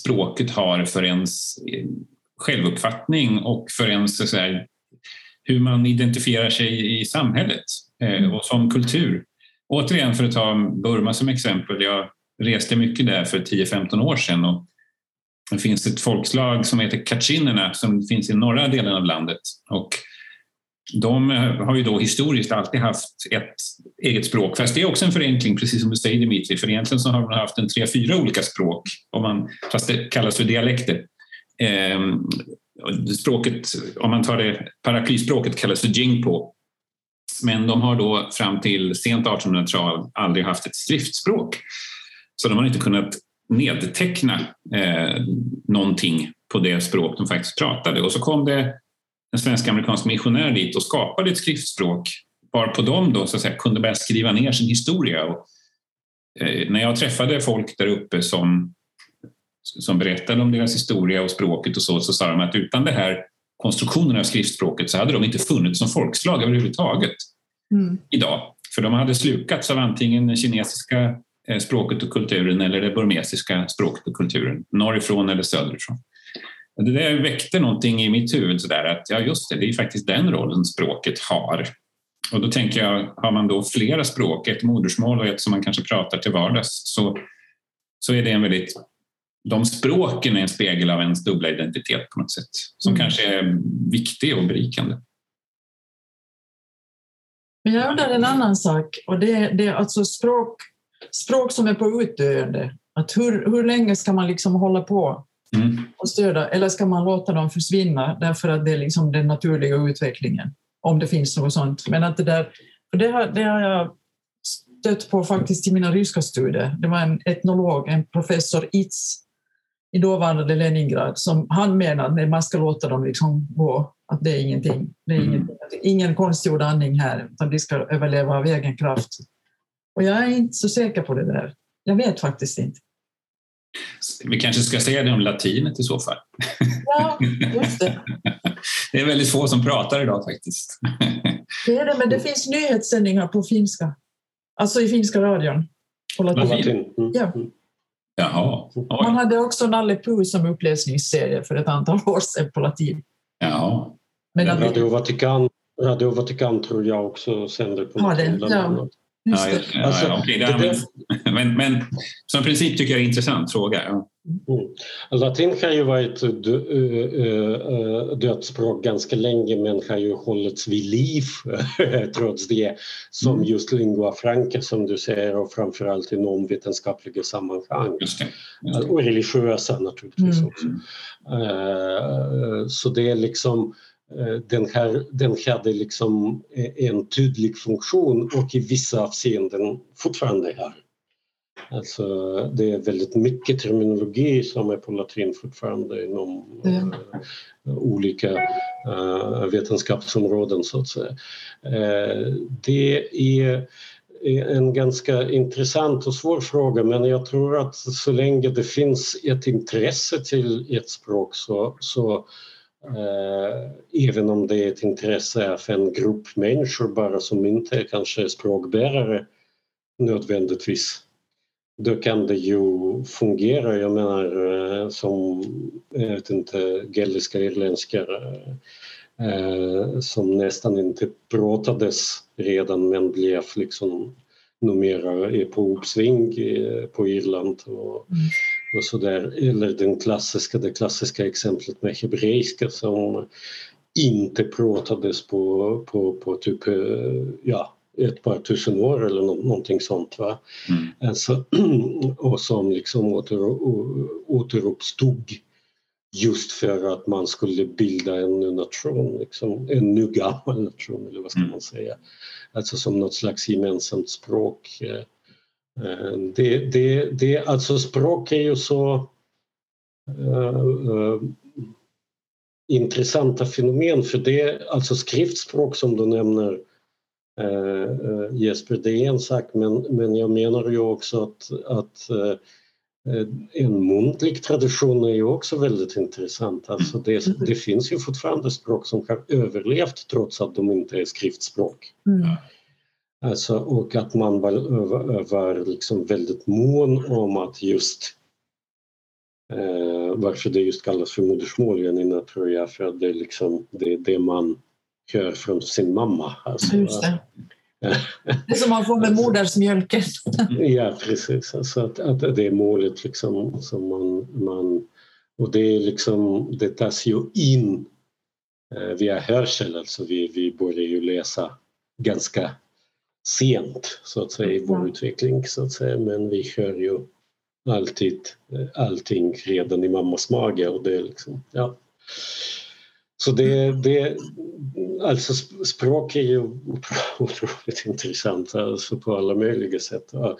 språket 0.00 0.50
har 0.50 0.84
för 0.84 1.04
ens 1.04 1.54
självuppfattning 2.40 3.38
och 3.38 3.66
för 3.70 3.88
ens 3.88 4.30
så 4.30 4.36
här, 4.36 4.66
hur 5.42 5.60
man 5.60 5.86
identifierar 5.86 6.50
sig 6.50 7.00
i 7.00 7.04
samhället 7.04 7.64
eh, 8.02 8.14
mm. 8.14 8.32
och 8.32 8.44
som 8.44 8.70
kultur. 8.70 9.24
Återigen 9.68 10.14
för 10.14 10.24
att 10.24 10.32
ta 10.32 10.54
Burma 10.82 11.12
som 11.12 11.28
exempel. 11.28 11.82
Jag 11.82 12.10
reste 12.42 12.76
mycket 12.76 13.06
där 13.06 13.24
för 13.24 13.38
10-15 13.38 14.00
år 14.00 14.16
sedan 14.16 14.44
och 14.44 14.66
det 15.50 15.58
finns 15.58 15.86
ett 15.86 16.00
folkslag 16.00 16.66
som 16.66 16.80
heter 16.80 17.06
kachinerna 17.06 17.74
som 17.74 18.02
finns 18.02 18.30
i 18.30 18.34
norra 18.34 18.68
delen 18.68 18.94
av 18.94 19.04
landet. 19.04 19.40
Och 19.70 19.88
de 20.92 21.30
har 21.60 21.76
ju 21.76 21.82
då 21.82 21.98
historiskt 21.98 22.52
alltid 22.52 22.80
haft 22.80 23.26
ett 23.30 23.54
eget 24.02 24.26
språk, 24.26 24.56
fast 24.56 24.74
det 24.74 24.80
är 24.80 24.88
också 24.88 25.04
en 25.04 25.12
förenkling, 25.12 25.56
precis 25.56 25.80
som 25.80 25.90
du 25.90 25.96
säger 25.96 26.20
Dimitri, 26.20 26.56
för 26.56 26.70
egentligen 26.70 27.00
så 27.00 27.08
har 27.08 27.20
de 27.20 27.32
haft 27.32 27.58
en 27.58 27.68
tre, 27.68 27.86
fyra 27.86 28.16
olika 28.16 28.42
språk, 28.42 28.82
om 29.10 29.22
man, 29.22 29.48
fast 29.72 29.88
det 29.88 30.10
kallas 30.10 30.36
för 30.36 30.44
dialekter. 30.44 31.06
Eh, 31.62 32.00
språket, 33.20 33.68
om 33.96 34.10
man 34.10 34.22
tar 34.22 34.36
det 34.36 34.68
paraplyspråket 34.82 35.56
kallas 35.56 35.80
för 35.80 35.88
jingpo. 35.88 36.50
Men 37.42 37.66
de 37.66 37.82
har 37.82 37.96
då 37.96 38.30
fram 38.32 38.60
till 38.60 38.94
sent 38.94 39.26
1800-tal 39.26 40.10
aldrig 40.14 40.44
haft 40.44 40.66
ett 40.66 40.76
skriftspråk. 40.76 41.56
Så 42.36 42.48
de 42.48 42.58
har 42.58 42.66
inte 42.66 42.78
kunnat 42.78 43.14
nedteckna 43.56 44.46
eh, 44.74 45.22
någonting 45.68 46.32
på 46.52 46.58
det 46.58 46.80
språk 46.80 47.18
de 47.18 47.26
faktiskt 47.26 47.58
pratade. 47.58 48.02
Och 48.02 48.12
så 48.12 48.20
kom 48.20 48.44
det 48.44 48.74
en 49.32 49.38
svensk-amerikansk 49.38 50.04
missionär 50.04 50.50
dit 50.50 50.76
och 50.76 50.82
skapade 50.82 51.30
ett 51.30 51.36
skriftspråk 51.36 52.08
varpå 52.52 52.82
de 52.82 53.12
då 53.12 53.26
så 53.26 53.36
att 53.36 53.42
säga, 53.42 53.56
kunde 53.56 53.80
börja 53.80 53.94
skriva 53.94 54.32
ner 54.32 54.52
sin 54.52 54.68
historia. 54.68 55.24
Och, 55.24 55.46
eh, 56.40 56.70
när 56.70 56.80
jag 56.80 56.96
träffade 56.96 57.40
folk 57.40 57.78
där 57.78 57.86
uppe 57.86 58.22
som, 58.22 58.74
som 59.62 59.98
berättade 59.98 60.42
om 60.42 60.52
deras 60.52 60.74
historia 60.74 61.22
och 61.22 61.30
språket 61.30 61.76
och 61.76 61.82
så, 61.82 62.00
så 62.00 62.12
sa 62.12 62.30
de 62.30 62.40
att 62.40 62.54
utan 62.54 62.84
det 62.84 62.92
här 62.92 63.24
konstruktionen 63.56 64.16
av 64.16 64.22
skriftspråket 64.22 64.90
så 64.90 64.98
hade 64.98 65.12
de 65.12 65.24
inte 65.24 65.38
funnits 65.38 65.78
som 65.78 65.88
folkslag 65.88 66.42
överhuvudtaget 66.42 67.16
mm. 67.74 67.98
idag. 68.10 68.54
För 68.74 68.82
de 68.82 68.92
hade 68.92 69.14
slukats 69.14 69.70
av 69.70 69.78
antingen 69.78 70.36
kinesiska 70.36 70.96
Eh, 70.98 71.16
språket 71.60 72.02
och 72.02 72.10
kulturen 72.10 72.60
eller 72.60 72.80
det 72.80 72.90
burmesiska 72.90 73.68
språket 73.68 74.06
och 74.06 74.14
kulturen, 74.14 74.64
norrifrån 74.72 75.28
eller 75.28 75.42
söderifrån. 75.42 75.98
Det 76.76 76.92
där 76.92 77.22
väckte 77.22 77.60
någonting 77.60 78.02
i 78.02 78.10
mitt 78.10 78.34
huvud 78.34 78.60
sådär 78.60 78.84
att 78.84 79.10
ja 79.10 79.20
just 79.20 79.50
det, 79.50 79.56
det 79.56 79.68
är 79.68 79.72
faktiskt 79.72 80.06
den 80.06 80.32
rollen 80.32 80.64
språket 80.64 81.18
har. 81.18 81.68
Och 82.32 82.40
då 82.40 82.50
tänker 82.50 82.80
jag, 82.80 83.12
har 83.16 83.32
man 83.32 83.48
då 83.48 83.62
flera 83.62 84.04
språk, 84.04 84.48
ett 84.48 84.62
modersmål 84.62 85.20
och 85.20 85.26
ett 85.26 85.40
som 85.40 85.50
man 85.50 85.62
kanske 85.62 85.82
pratar 85.82 86.18
till 86.18 86.32
vardags, 86.32 86.82
så, 86.84 87.18
så 87.98 88.14
är 88.14 88.22
det 88.22 88.30
en 88.30 88.42
väldigt 88.42 88.74
de 89.48 89.64
språken 89.64 90.36
är 90.36 90.40
en 90.40 90.48
spegel 90.48 90.90
av 90.90 91.00
ens 91.00 91.24
dubbla 91.24 91.48
identitet 91.48 92.10
på 92.10 92.20
något 92.20 92.30
sätt 92.30 92.50
som 92.78 92.94
mm. 92.94 93.00
kanske 93.00 93.26
är 93.26 93.58
viktig 93.90 94.36
och 94.38 94.44
berikande. 94.44 94.96
Men 97.64 97.74
jag 97.74 97.90
undrar 97.90 98.08
en 98.08 98.24
annan 98.24 98.56
sak 98.56 98.98
och 99.06 99.18
det, 99.18 99.50
det 99.54 99.66
är 99.66 99.74
alltså 99.74 100.04
språk 100.04 100.56
språk 101.10 101.52
som 101.52 101.66
är 101.66 101.74
på 101.74 102.02
utdöende. 102.02 102.76
Att 102.94 103.16
hur, 103.16 103.46
hur 103.46 103.64
länge 103.64 103.96
ska 103.96 104.12
man 104.12 104.26
liksom 104.26 104.54
hålla 104.54 104.80
på 104.80 105.26
mm. 105.56 105.78
och 105.96 106.08
stödja 106.08 106.48
eller 106.48 106.68
ska 106.68 106.86
man 106.86 107.04
låta 107.04 107.32
dem 107.32 107.50
försvinna 107.50 108.18
därför 108.20 108.48
att 108.48 108.64
det 108.64 108.72
är 108.72 108.78
liksom 108.78 109.12
den 109.12 109.26
naturliga 109.26 109.76
utvecklingen? 109.76 110.54
Om 110.80 110.98
det 110.98 111.06
finns 111.06 111.36
något 111.36 111.52
sånt. 111.52 111.88
Men 111.88 112.04
att 112.04 112.16
det 112.16 112.24
där, 112.24 112.48
för 112.90 112.98
det 112.98 113.08
har, 113.08 113.26
det 113.26 113.42
har 113.42 113.60
jag 113.60 113.90
stött 114.84 115.10
på 115.10 115.24
faktiskt 115.24 115.68
i 115.68 115.72
mina 115.72 115.92
ryska 115.92 116.22
studier. 116.22 116.76
Det 116.78 116.88
var 116.88 117.00
en 117.00 117.20
etnolog, 117.24 117.88
en 117.88 118.06
professor 118.06 118.68
Itz 118.72 119.24
i 119.92 119.98
dåvarande 119.98 120.54
Leningrad 120.54 121.18
som 121.18 121.46
han 121.50 121.76
menade 121.76 122.22
att 122.22 122.28
man 122.28 122.42
ska 122.42 122.58
låta 122.58 122.88
dem 122.88 123.04
liksom 123.04 123.48
gå, 123.50 123.94
att 124.12 124.18
det 124.20 124.30
är 124.30 124.40
ingenting. 124.40 124.94
Det 125.06 125.14
är 125.14 125.18
mm. 125.18 125.34
ingenting. 125.34 125.56
ingen 125.82 126.14
konstgjord 126.14 126.62
andning 126.62 127.00
här, 127.00 127.28
utan 127.32 127.50
de 127.50 127.58
ska 127.58 127.76
överleva 127.76 128.36
av 128.36 128.46
egen 128.46 128.76
kraft. 128.76 129.10
Och 129.96 130.02
jag 130.02 130.16
är 130.24 130.28
inte 130.28 130.54
så 130.54 130.68
säker 130.68 131.02
på 131.02 131.14
det 131.14 131.26
där. 131.32 131.54
Jag 131.84 131.96
vet 131.96 132.20
faktiskt 132.20 132.58
inte. 132.58 132.80
Vi 134.24 134.40
kanske 134.40 134.62
ska 134.62 134.80
säga 134.80 135.02
det 135.02 135.12
om 135.12 135.20
latinet 135.20 135.80
i 135.80 135.82
så 135.82 135.98
fall. 136.00 136.16
Ja, 136.86 137.18
just 137.54 137.80
det. 137.80 138.00
Det 138.92 139.00
är 139.00 139.06
väldigt 139.06 139.30
få 139.30 139.48
som 139.48 139.64
pratar 139.64 140.02
idag 140.02 140.24
faktiskt. 140.24 140.78
Det 141.66 141.78
är 141.78 141.84
det, 141.86 141.94
men 141.98 142.08
det 142.08 142.20
finns 142.20 142.48
nyhetssändningar 142.48 143.26
på 143.28 143.42
finska. 143.42 143.96
Alltså 144.60 144.80
i 144.80 144.88
finska 144.88 145.20
radion. 145.22 145.68
På 146.16 146.22
latin. 146.22 146.48
latin. 146.48 146.76
Mm. 146.98 147.10
Ja. 147.14 147.32
Jaha. 148.16 148.70
Oj. 148.74 148.86
Man 148.88 149.14
hade 149.16 149.38
också 149.38 149.66
Nalle 149.66 149.96
Puh 149.96 150.22
som 150.22 150.46
uppläsningsserie 150.46 151.44
för 151.44 151.54
ett 151.54 151.68
antal 151.68 151.98
år 152.06 152.20
sedan 152.20 152.50
på 152.54 152.60
latin. 152.60 153.02
Jaha. 153.38 153.90
Medan 154.34 154.60
vi- 154.60 154.66
Radio 154.66 154.88
Vatikan, 154.88 155.48
Radio 155.82 156.10
Vatikan 156.10 156.62
tror 156.62 156.86
jag 156.86 157.06
också 157.06 157.48
sänder 157.48 157.84
på 157.84 157.92
Ja, 158.00 158.14
det- 158.14 158.38
latin, 158.38 158.56
ja. 158.56 158.88
Just 159.24 159.46
Ja, 159.46 159.58
det. 159.80 159.86
Alltså, 159.86 160.06
ja, 160.06 160.18
okej, 160.22 160.38
det 160.38 160.46
det, 160.46 160.52
där- 160.58 160.76
men, 161.24 161.34
men, 161.34 161.54
men 161.56 161.84
som 162.26 162.42
princip 162.42 162.78
tycker 162.78 162.92
jag 162.92 162.98
det 163.00 163.02
är 163.02 163.04
en 163.04 163.08
intressant 163.08 163.52
fråga. 163.52 163.82
Ja. 163.88 164.08
Mm. 164.48 164.66
Latin 165.10 165.54
har 165.62 165.70
ju 165.70 165.82
varit 165.82 166.22
ö, 166.22 166.28
ö, 167.12 168.14
dödsspråk 168.14 168.84
ganska 168.84 169.16
länge 169.16 169.56
men 169.56 169.80
har 169.88 169.96
ju 169.96 170.14
hållits 170.14 170.68
vid 170.68 170.84
liv 170.84 171.22
trots 172.16 172.48
det 172.48 172.76
som 173.10 173.32
Mm. 173.34 173.44
just 173.44 173.72
lingua 173.72 174.12
franca 174.12 174.60
som 174.62 174.86
du 174.86 174.98
säger 174.98 175.36
och 175.36 175.52
framförallt 175.52 176.12
i 176.12 176.16
normvetenskapliga 176.16 177.22
sammanhang. 177.22 177.96
Just 178.00 178.18
det. 178.18 178.26
Just 178.62 178.80
det. 178.80 178.86
Och 178.86 179.02
religiösa 179.02 179.78
naturligtvis 179.78 180.36
Mm. 180.38 180.46
också. 180.48 180.66
Eh, 181.34 182.66
Så 182.68 182.88
det 182.88 183.10
är 183.10 183.14
liksom 183.16 183.60
eh, 183.60 183.74
den, 184.48 184.66
här, 184.66 185.04
den 185.12 185.36
hade 185.46 185.72
liksom 185.72 186.42
en 186.76 187.06
tydlig 187.06 187.58
funktion 187.58 188.30
och 188.34 188.54
i 188.54 188.58
vissa 188.58 189.00
avseenden 189.00 189.80
fortfarande 189.96 190.54
har. 190.58 190.74
Alltså 191.70 192.04
det 192.54 192.72
är 192.72 192.78
väldigt 192.78 193.16
mycket 193.16 193.58
terminologi 193.58 194.42
som 194.42 194.70
är 194.70 194.76
på 194.76 194.92
latin 194.92 195.34
fortfarande 195.42 196.04
inom 196.04 196.60
Ja. 196.64 196.70
eh, 196.70 197.78
olika 197.78 198.32
eh, 198.86 199.46
vetenskapsområden 199.52 200.64
så 200.64 200.80
att 200.80 200.88
säga. 200.88 201.16
Eh, 201.62 202.32
det 202.64 203.08
är 203.20 203.68
en 204.24 204.72
ganska 204.72 205.30
intressant 205.30 206.06
och 206.06 206.14
svår 206.14 206.40
fråga 206.40 206.84
men 206.84 207.04
jag 207.04 207.26
tror 207.26 207.58
att 207.58 207.74
så 207.76 208.12
länge 208.12 208.48
det 208.48 208.64
finns 208.64 209.16
ett 209.24 209.46
intresse 209.46 210.24
till 210.24 210.76
ett 210.76 210.88
språk 210.90 211.34
så, 211.34 211.76
så 211.80 212.14
eh, 212.14 212.24
Eh, 212.86 213.70
även 214.08 214.30
om 214.30 214.46
det 214.46 214.64
är 214.64 214.68
ett 214.68 214.82
intresse 214.82 215.56
för 215.58 215.72
en 215.72 215.92
grupp 215.92 216.36
människor 216.36 216.88
bara 216.88 217.20
som 217.20 217.46
inte 217.46 217.84
kanske 217.84 218.22
är 218.22 218.28
språkbärare 218.28 219.26
nödvändigtvis 219.98 221.00
då 221.78 221.96
kan 221.96 222.26
det 222.26 222.34
ju 222.34 222.60
fungera. 223.04 223.76
Jag 223.78 223.92
menar 223.92 224.46
eh, 224.46 224.88
som, 224.88 225.44
jag 225.90 226.08
vet 226.08 226.30
inte, 226.30 226.84
galliska 226.88 227.40
irländska 227.40 228.06
eh, 229.18 230.00
som 230.00 230.38
nästan 230.38 230.78
inte 230.78 231.08
pratades 231.30 232.18
redan 232.36 232.88
men 232.88 233.12
blev 233.12 233.44
liksom 233.56 234.16
numera 234.60 235.30
är 235.30 235.44
på 235.44 235.76
uppsving 235.76 236.34
på 236.92 237.08
Irland 237.08 237.62
och, 237.66 238.06
Mm 238.10 238.20
och 238.74 238.84
sådär. 238.84 239.34
Eller 239.48 239.72
den 239.72 239.98
klassiska, 239.98 240.58
det 240.58 240.70
klassiska 240.70 241.26
exemplet 241.26 241.82
med 241.82 241.96
hebreiska 241.96 242.70
som 242.70 243.28
inte 243.98 244.44
pratades 244.44 245.26
på, 245.26 245.84
på, 245.86 246.12
på 246.12 246.36
typ 246.36 246.66
eh, 246.68 246.74
ja, 247.42 247.76
ett 247.98 248.22
par 248.22 248.38
tusen 248.38 248.80
år 248.80 249.06
eller 249.06 249.22
nå- 249.22 249.34
någonting 249.34 249.80
sånt. 249.80 250.18
Va? 250.18 250.38
Mm. 250.68 251.10
Alltså, 251.10 251.44
och 252.18 252.40
som 252.40 252.70
liksom 252.70 253.12
åter, 253.12 253.38
återuppstod 254.26 255.30
just 256.12 256.52
för 256.52 256.92
att 256.92 257.06
man 257.06 257.26
skulle 257.26 257.66
bilda 257.66 258.16
en 258.16 258.40
ny 258.40 258.50
nation, 258.50 259.18
liksom, 259.18 259.68
en 259.70 259.94
ny 259.94 260.06
gammal 260.06 260.62
nation 260.62 261.06
eller 261.08 261.20
vad 261.20 261.30
ska 261.30 261.40
Mm. 261.40 261.50
man 261.50 261.60
säga. 261.60 261.96
Alltså 262.52 262.76
som 262.76 262.98
något 263.00 263.14
slags 263.14 263.48
gemensamt 263.48 264.10
språk. 264.10 264.78
Eh, 264.80 265.00
Det, 266.34 266.58
det, 266.58 267.10
det, 267.10 267.38
alltså 267.38 267.78
språk 267.78 268.32
är 268.32 268.40
ju 268.40 268.56
så 268.56 268.94
eh, 270.08 270.56
eh, 270.56 271.20
intressanta 272.68 273.46
fenomen 273.46 274.02
för 274.02 274.18
det, 274.18 274.68
alltså 274.68 274.94
skriftspråk 274.94 275.76
som 275.76 275.96
du 275.96 276.06
nämner 276.06 276.60
eh, 277.40 277.82
eh, 277.82 278.36
Jesper, 278.36 278.76
det 278.76 278.90
är 278.90 279.08
en 279.08 279.18
sak 279.18 279.44
men, 279.54 279.74
men 279.74 280.14
jag 280.16 280.30
menar 280.30 280.70
ju 280.70 280.78
också 280.78 281.22
att, 281.22 281.50
att 281.66 282.10
eh, 282.10 282.38
eh, 283.14 283.26
en 283.52 283.86
muntlig 283.86 284.42
tradition 284.42 285.04
är 285.04 285.14
ju 285.14 285.24
också 285.24 285.58
väldigt 285.58 285.96
intressant. 285.96 286.70
Alltså 286.70 286.98
det, 286.98 287.46
det 287.46 287.54
finns 287.54 287.92
ju 287.92 287.98
fortfarande 287.98 288.50
språk 288.50 288.86
som 288.86 289.04
har 289.08 289.24
överlevt 289.28 290.08
trots 290.08 290.40
att 290.40 290.54
de 290.54 290.70
inte 290.70 290.96
är 290.96 291.04
skriftspråk. 291.04 291.92
Mm. 292.06 292.28
Alltså, 293.20 293.58
och 293.58 293.96
att 293.96 294.14
man 294.14 294.40
var, 294.40 295.22
var, 295.30 295.64
liksom 295.66 296.04
väldigt 296.04 296.46
mån 296.46 297.12
om 297.12 297.36
att 297.36 297.62
just 297.62 298.16
eh, 299.52 300.14
varför 300.16 300.50
det 300.50 300.60
just 300.60 300.82
kallas 300.84 301.12
för 301.12 301.22
modersmål 301.22 301.84
Janina 301.84 302.20
tror 302.20 302.50
jag 302.50 302.72
för 302.72 302.84
att 302.84 303.00
det 303.00 303.06
är 303.06 303.14
liksom 303.14 303.66
det, 303.70 303.96
det 303.96 304.18
man 304.18 304.58
hör 305.12 305.32
från 305.32 305.62
sin 305.62 305.94
mamma. 305.94 306.36
Alltså, 306.44 306.76
Just 306.76 307.02
det. 307.02 307.18
Det 308.48 308.54
som 308.54 308.70
man 308.70 308.84
får 308.84 309.00
med 309.00 309.14
modersmjölken. 309.14 310.02
Ja 310.58 310.98
precis, 311.00 311.54
alltså 311.54 311.80
att, 311.80 311.98
att 311.98 312.20
det 312.20 312.46
är 312.46 312.50
målet 312.50 313.04
liksom 313.04 313.62
som 313.62 313.88
man, 313.88 314.28
man 314.44 314.88
och 315.38 315.50
det 315.50 315.60
är 315.60 315.80
liksom 315.80 316.48
det 316.58 316.68
tas 316.68 317.06
ju 317.06 317.20
in 317.34 317.86
eh, 318.74 318.96
via 318.98 319.20
hörsel, 319.20 319.76
alltså 319.76 320.04
vi, 320.04 320.28
vi 320.34 320.56
börjar 320.56 320.88
ju 320.88 321.00
läsa 321.00 321.58
ganska 322.02 322.50
sent 323.26 324.00
så 324.04 324.22
att 324.22 324.32
säga 324.32 324.52
i 324.52 324.64
vår 324.64 324.88
utveckling 324.88 325.44
så 325.44 325.64
att 325.64 325.72
säga 325.72 325.98
men 325.98 326.28
vi 326.28 326.52
hör 326.56 326.74
ju 326.74 327.00
alltid 327.68 328.20
eh, 328.52 328.66
allting 328.74 329.34
redan 329.34 329.84
i 329.84 329.88
mammas 329.88 330.30
mage 330.30 330.68
och 330.68 330.82
det 330.82 330.96
är 330.96 331.02
liksom 331.02 331.42
ja. 331.50 331.76
Så 333.16 333.32
det, 333.32 333.72
det 333.82 334.16
alltså 335.02 335.32
sp- 335.32 335.64
språk 335.64 336.16
är 336.16 336.22
ju 336.22 336.40
otro- 336.40 337.18
otroligt 337.18 337.86
intressant 337.86 338.54
alltså 338.54 338.96
på 338.96 339.16
alla 339.16 339.34
möjliga 339.34 339.78
sätt. 339.78 340.08
Ja. 340.12 340.38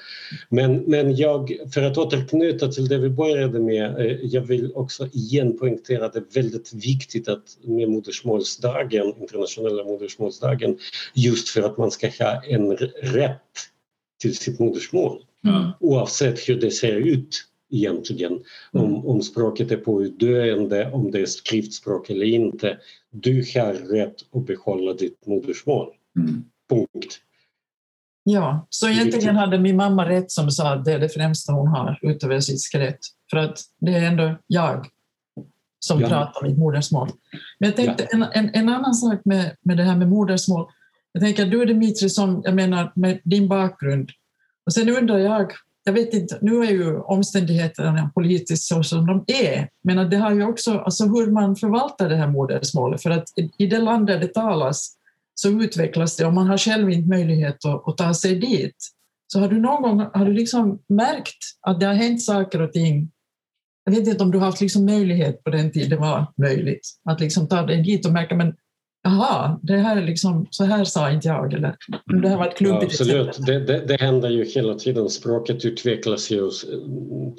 Men, 0.48 0.76
men 0.76 1.16
jag, 1.16 1.56
för 1.74 1.82
att 1.82 1.98
återknyta 1.98 2.68
till 2.68 2.88
det 2.88 2.98
vi 2.98 3.10
började 3.10 3.60
med, 3.60 4.00
eh, 4.00 4.18
jag 4.22 4.40
vill 4.40 4.72
också 4.74 5.08
igen 5.12 5.58
poängtera 5.58 6.06
att 6.06 6.12
det 6.12 6.18
är 6.18 6.34
väldigt 6.34 6.72
viktigt 6.72 7.28
att 7.28 7.58
med 7.64 7.88
modersmålsdagen, 7.88 9.14
internationella 9.20 9.84
modersmålsdagen, 9.84 10.78
just 11.14 11.48
för 11.48 11.62
att 11.62 11.78
man 11.78 11.90
ska 11.90 12.06
ha 12.06 12.42
en 12.44 12.76
rätt 13.02 13.40
till 14.20 14.36
sitt 14.36 14.58
modersmål 14.58 15.22
Ja. 15.46 15.72
oavsett 15.80 16.48
hur 16.48 16.60
det 16.60 16.70
ser 16.70 16.96
ut 16.96 17.44
egentligen. 17.70 18.44
Om, 18.72 19.06
om 19.06 19.22
språket 19.22 19.70
är 19.70 19.76
på 19.76 20.00
döende, 20.00 20.90
om 20.92 21.10
det 21.10 21.20
är 21.20 21.26
skriftspråk 21.26 22.10
eller 22.10 22.26
inte. 22.26 22.78
Du 23.10 23.36
har 23.54 23.72
rätt 23.72 24.16
att 24.32 24.46
behålla 24.46 24.92
ditt 24.92 25.26
modersmål. 25.26 25.88
Mm. 26.18 26.44
Punkt. 26.68 27.20
Ja, 28.24 28.66
så 28.70 28.88
egentligen 28.88 29.36
hade 29.36 29.58
min 29.58 29.76
mamma 29.76 30.08
rätt 30.08 30.30
som 30.30 30.50
sa 30.50 30.72
att 30.72 30.84
det 30.84 30.92
är 30.92 30.98
det 30.98 31.08
främsta 31.08 31.52
hon 31.52 31.68
har 31.68 31.98
utöver 32.02 32.40
sitt 32.40 32.60
skelett. 32.72 32.98
För 33.30 33.36
att 33.36 33.60
det 33.80 33.94
är 33.94 34.06
ändå 34.06 34.36
jag 34.46 34.86
som 35.78 36.00
Ja. 36.00 36.08
pratar 36.08 36.48
mitt 36.48 36.58
modersmål. 36.58 37.08
Men 37.58 37.68
jag 37.68 37.76
tänkte 37.76 38.04
en, 38.04 38.22
en, 38.22 38.50
en 38.54 38.68
annan 38.68 38.94
sak 38.94 39.20
med, 39.24 39.56
med 39.62 39.76
det 39.76 39.82
här 39.82 39.96
med 39.96 40.08
modersmål. 40.08 40.66
Jag 41.12 41.22
tänker, 41.22 41.46
du 41.46 41.64
Dimitri, 41.64 42.08
som 42.08 42.42
jag 42.44 42.54
menar 42.54 42.92
med 42.94 43.20
din 43.24 43.48
bakgrund. 43.48 44.10
Och 44.66 44.72
sen 44.72 44.88
undrar 44.88 45.18
jag, 45.18 45.52
jag 45.84 45.92
vet 45.92 46.14
inte, 46.14 46.38
nu 46.40 46.64
är 46.64 46.70
ju 46.70 46.98
omständigheterna 46.98 48.10
politiskt 48.14 48.64
så 48.64 48.82
som 48.82 49.06
de 49.06 49.24
är, 49.26 49.68
men 49.84 50.10
det 50.10 50.16
har 50.16 50.32
ju 50.32 50.44
också, 50.44 50.78
alltså 50.78 51.04
hur 51.04 51.30
man 51.30 51.56
förvaltar 51.56 52.08
det 52.08 52.16
här 52.16 52.28
modersmålet. 52.28 53.02
För 53.02 53.10
att 53.10 53.24
i, 53.38 53.50
i 53.64 53.66
det 53.66 53.78
land 53.78 54.06
där 54.06 54.18
det 54.18 54.34
talas 54.34 54.96
så 55.34 55.48
utvecklas 55.48 56.16
det 56.16 56.26
och 56.26 56.32
man 56.32 56.46
har 56.46 56.58
själv 56.58 56.90
inte 56.90 57.08
möjlighet 57.08 57.64
att, 57.64 57.88
att 57.88 57.96
ta 57.96 58.14
sig 58.14 58.34
dit. 58.34 58.76
Så 59.32 59.40
har 59.40 59.48
du 59.48 59.60
någon 59.60 59.82
gång 59.82 60.10
har 60.14 60.24
du 60.24 60.32
liksom 60.32 60.78
märkt 60.88 61.38
att 61.60 61.80
det 61.80 61.86
har 61.86 61.94
hänt 61.94 62.22
saker 62.22 62.62
och 62.62 62.72
ting? 62.72 63.10
Jag 63.84 63.92
vet 63.92 64.08
inte 64.08 64.24
om 64.24 64.30
du 64.30 64.38
har 64.38 64.46
haft 64.46 64.60
liksom 64.60 64.84
möjlighet 64.84 65.44
på 65.44 65.50
den 65.50 65.72
tiden 65.72 65.90
det 65.90 65.96
var 65.96 66.26
möjligt 66.36 66.88
att 67.04 67.20
liksom 67.20 67.48
ta 67.48 67.62
dig 67.62 67.82
dit 67.82 68.06
och 68.06 68.12
märka 68.12 68.34
men 68.34 68.54
jaha, 69.04 69.58
det 69.62 69.76
här 69.76 69.96
är 69.96 70.02
liksom, 70.06 70.46
så 70.50 70.64
här 70.64 70.84
sa 70.84 71.10
inte 71.10 71.28
jag 71.28 71.52
eller 71.54 71.76
"Mm, 72.10 72.22
det 72.22 72.28
här 72.28 72.36
var 72.36 72.44
ett 72.44 72.50
Ja, 72.52 72.56
klumpigt 72.56 72.92
absolut, 73.00 73.28
exempel. 73.28 73.66
det, 73.66 73.72
det, 73.72 73.86
det 73.86 74.00
händer 74.00 74.30
ju 74.30 74.44
hela 74.44 74.74
tiden. 74.74 75.08
Språket 75.10 75.64
utvecklas 75.64 76.30
ju 76.30 76.38
mm, 76.72 77.32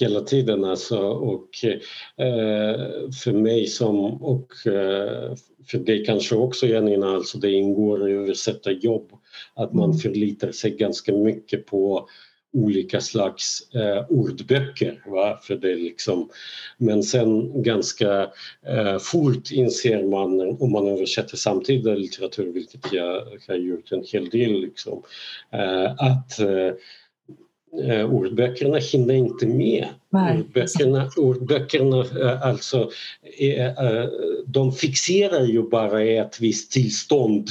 hela 0.00 0.20
tiden. 0.20 0.64
Alltså, 0.64 0.98
och 1.08 1.48
eh, 1.64 3.10
för 3.24 3.32
mig 3.32 3.66
som 3.66 4.22
och 4.22 4.66
eh, 4.66 5.34
för 5.66 5.78
dig 5.78 6.04
kanske 6.04 6.34
också 6.36 6.66
Janina, 6.66 7.06
alltså 7.06 7.38
det 7.38 7.50
ingår 7.52 8.10
i 8.10 8.12
översättarjobb 8.12 9.10
att 9.54 9.72
man 9.72 9.84
Mm. 9.84 9.98
förlitar 9.98 10.52
sig 10.52 10.70
ganska 10.70 11.12
mycket 11.12 11.66
på 11.66 12.08
olika 12.52 13.00
slags 13.00 13.74
eh, 13.74 14.04
ordböcker. 14.08 15.02
Va? 15.06 15.38
För 15.42 15.56
det 15.56 15.74
liksom, 15.74 16.28
men 16.76 17.02
sen 17.02 17.62
ganska 17.62 18.30
eh, 18.66 18.98
fort 18.98 19.50
inser 19.50 20.02
man 20.02 20.56
om 20.60 20.72
man 20.72 20.88
översätter 20.88 21.36
samtida 21.36 21.94
litteratur, 21.94 22.52
vilket 22.52 22.92
jag 22.92 23.26
har 23.48 23.54
gjort 23.54 23.92
en 23.92 24.04
hel 24.12 24.28
del, 24.28 24.60
liksom, 24.60 25.02
eh, 25.52 25.92
att 25.92 26.38
eh, 26.40 26.72
eh, 27.88 28.14
ordböckerna 28.14 28.78
hinner 28.78 29.14
inte 29.14 29.46
med. 29.46 29.88
Nej, 30.10 30.38
ordböckerna, 30.38 31.10
ordböckerna 31.16 32.00
eh, 32.00 32.42
alltså, 32.42 32.90
eh, 33.38 34.04
de 34.46 34.72
fixerar 34.72 35.44
ju 35.44 35.62
bara 35.62 36.02
ett 36.02 36.40
visst 36.40 36.72
tillstånd 36.72 37.48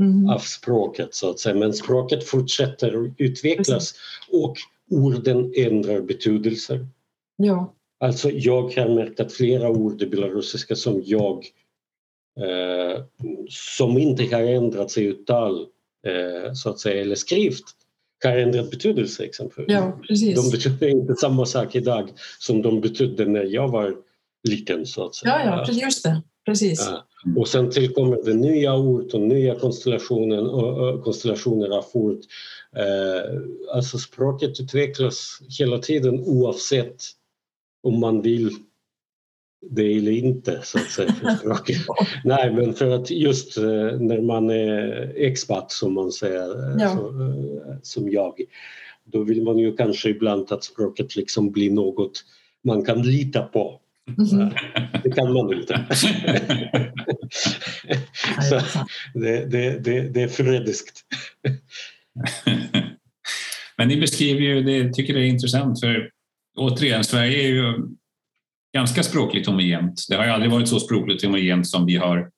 mm. 0.00 0.28
av 0.28 0.38
språket 0.38 1.14
så 1.14 1.30
att 1.30 1.40
säga 1.40 1.54
men 1.54 1.72
språket 1.72 2.24
fortsätter 2.24 3.04
att 3.04 3.14
utvecklas 3.18 3.94
och 4.30 4.56
orden 4.90 5.52
ändrar 5.56 6.00
betydelser. 6.00 6.86
Ja. 7.36 7.74
Alltså 8.00 8.30
jag 8.30 8.62
har 8.62 8.94
märkt 8.94 9.20
att 9.20 9.32
flera 9.32 9.68
ord 9.68 10.02
i 10.02 10.06
belarusiska 10.06 10.76
som 10.76 11.02
jag 11.04 11.46
eh, 12.40 13.04
som 13.48 13.98
inte 13.98 14.24
har 14.24 14.42
ändrat 14.42 14.98
i 14.98 15.04
uttal 15.04 15.66
eh, 16.06 16.52
så 16.52 16.70
att 16.70 16.78
säga 16.78 17.02
eller 17.02 17.14
skrift 17.14 17.64
har 18.24 18.36
ändrat 18.36 18.70
betydelse 18.70 19.24
exempelvis. 19.24 19.72
Ja, 19.72 19.98
precis. 20.08 20.34
De 20.34 20.50
betyder 20.50 20.88
inte 20.88 21.14
samma 21.14 21.46
sak 21.46 21.74
idag 21.74 22.10
som 22.38 22.62
de 22.62 22.80
betydde 22.80 23.24
när 23.24 23.44
jag 23.44 23.68
var 23.68 23.96
liten 24.48 24.86
så 24.86 25.06
att 25.06 25.14
säga. 25.14 25.44
Ja, 25.44 25.64
ja 25.68 25.72
just 25.72 26.04
det. 26.04 26.22
Precis. 26.46 26.88
Ja. 26.90 27.06
Och 27.36 27.48
sen 27.48 27.70
tillkommer 27.70 28.18
det 28.24 28.34
nya 28.34 28.76
ord 28.76 29.14
och 29.14 29.20
nya 29.20 29.54
konstellationer, 29.54 30.54
och, 30.54 31.04
konstellationer 31.04 31.68
av 31.68 31.84
ord. 31.92 32.18
Eh, 32.76 33.40
alltså 33.74 33.98
språket 33.98 34.60
utvecklas 34.60 35.38
hela 35.58 35.78
tiden 35.78 36.20
oavsett 36.20 37.02
om 37.82 38.00
man 38.00 38.22
vill 38.22 38.50
det 39.70 39.96
eller 39.96 40.12
inte 40.12 40.60
så 40.64 40.78
att 40.78 40.90
säga 40.90 41.12
för 41.12 41.30
språket. 41.30 41.76
Nej 42.24 42.52
men 42.54 42.74
för 42.74 42.90
att 42.90 43.10
just 43.10 43.56
eh, 43.56 43.64
när 44.00 44.20
man 44.20 44.50
är 44.50 45.12
expat 45.16 45.72
som 45.72 45.94
man 45.94 46.12
säger, 46.12 46.70
eh, 46.70 46.82
ja. 46.82 46.96
så, 46.96 47.78
som 47.82 48.10
jag, 48.10 48.40
då 49.04 49.22
vill 49.22 49.42
man 49.42 49.58
ju 49.58 49.76
kanske 49.76 50.08
ibland 50.08 50.52
att 50.52 50.64
språket 50.64 51.16
liksom 51.16 51.50
blir 51.50 51.70
något 51.70 52.24
man 52.64 52.84
kan 52.84 53.02
lita 53.02 53.42
på. 53.42 53.80
Mm. 54.08 54.50
Det 55.02 55.10
kan 55.10 55.32
man 55.32 55.52
inte. 55.52 55.86
så 58.50 58.60
det, 59.14 59.46
det, 59.46 59.78
det, 59.78 60.08
det 60.08 60.22
är 60.22 60.28
förrädiskt. 60.28 61.00
Men 63.76 63.88
ni 63.88 64.00
beskriver 64.00 64.40
ju, 64.40 64.62
det 64.62 64.92
tycker 64.92 65.14
det 65.14 65.20
är 65.20 65.26
intressant 65.26 65.80
för 65.80 66.10
återigen, 66.56 67.04
Sverige 67.04 67.42
är 67.42 67.48
ju 67.48 67.74
ganska 68.74 69.02
språkligt 69.02 69.46
homogent. 69.46 70.06
Det 70.08 70.16
har 70.16 70.24
ju 70.24 70.30
aldrig 70.30 70.52
varit 70.52 70.68
så 70.68 70.80
språkligt 70.80 71.24
homogent 71.24 71.66
som 71.66 71.86
vi 71.86 71.96
har 71.96 72.30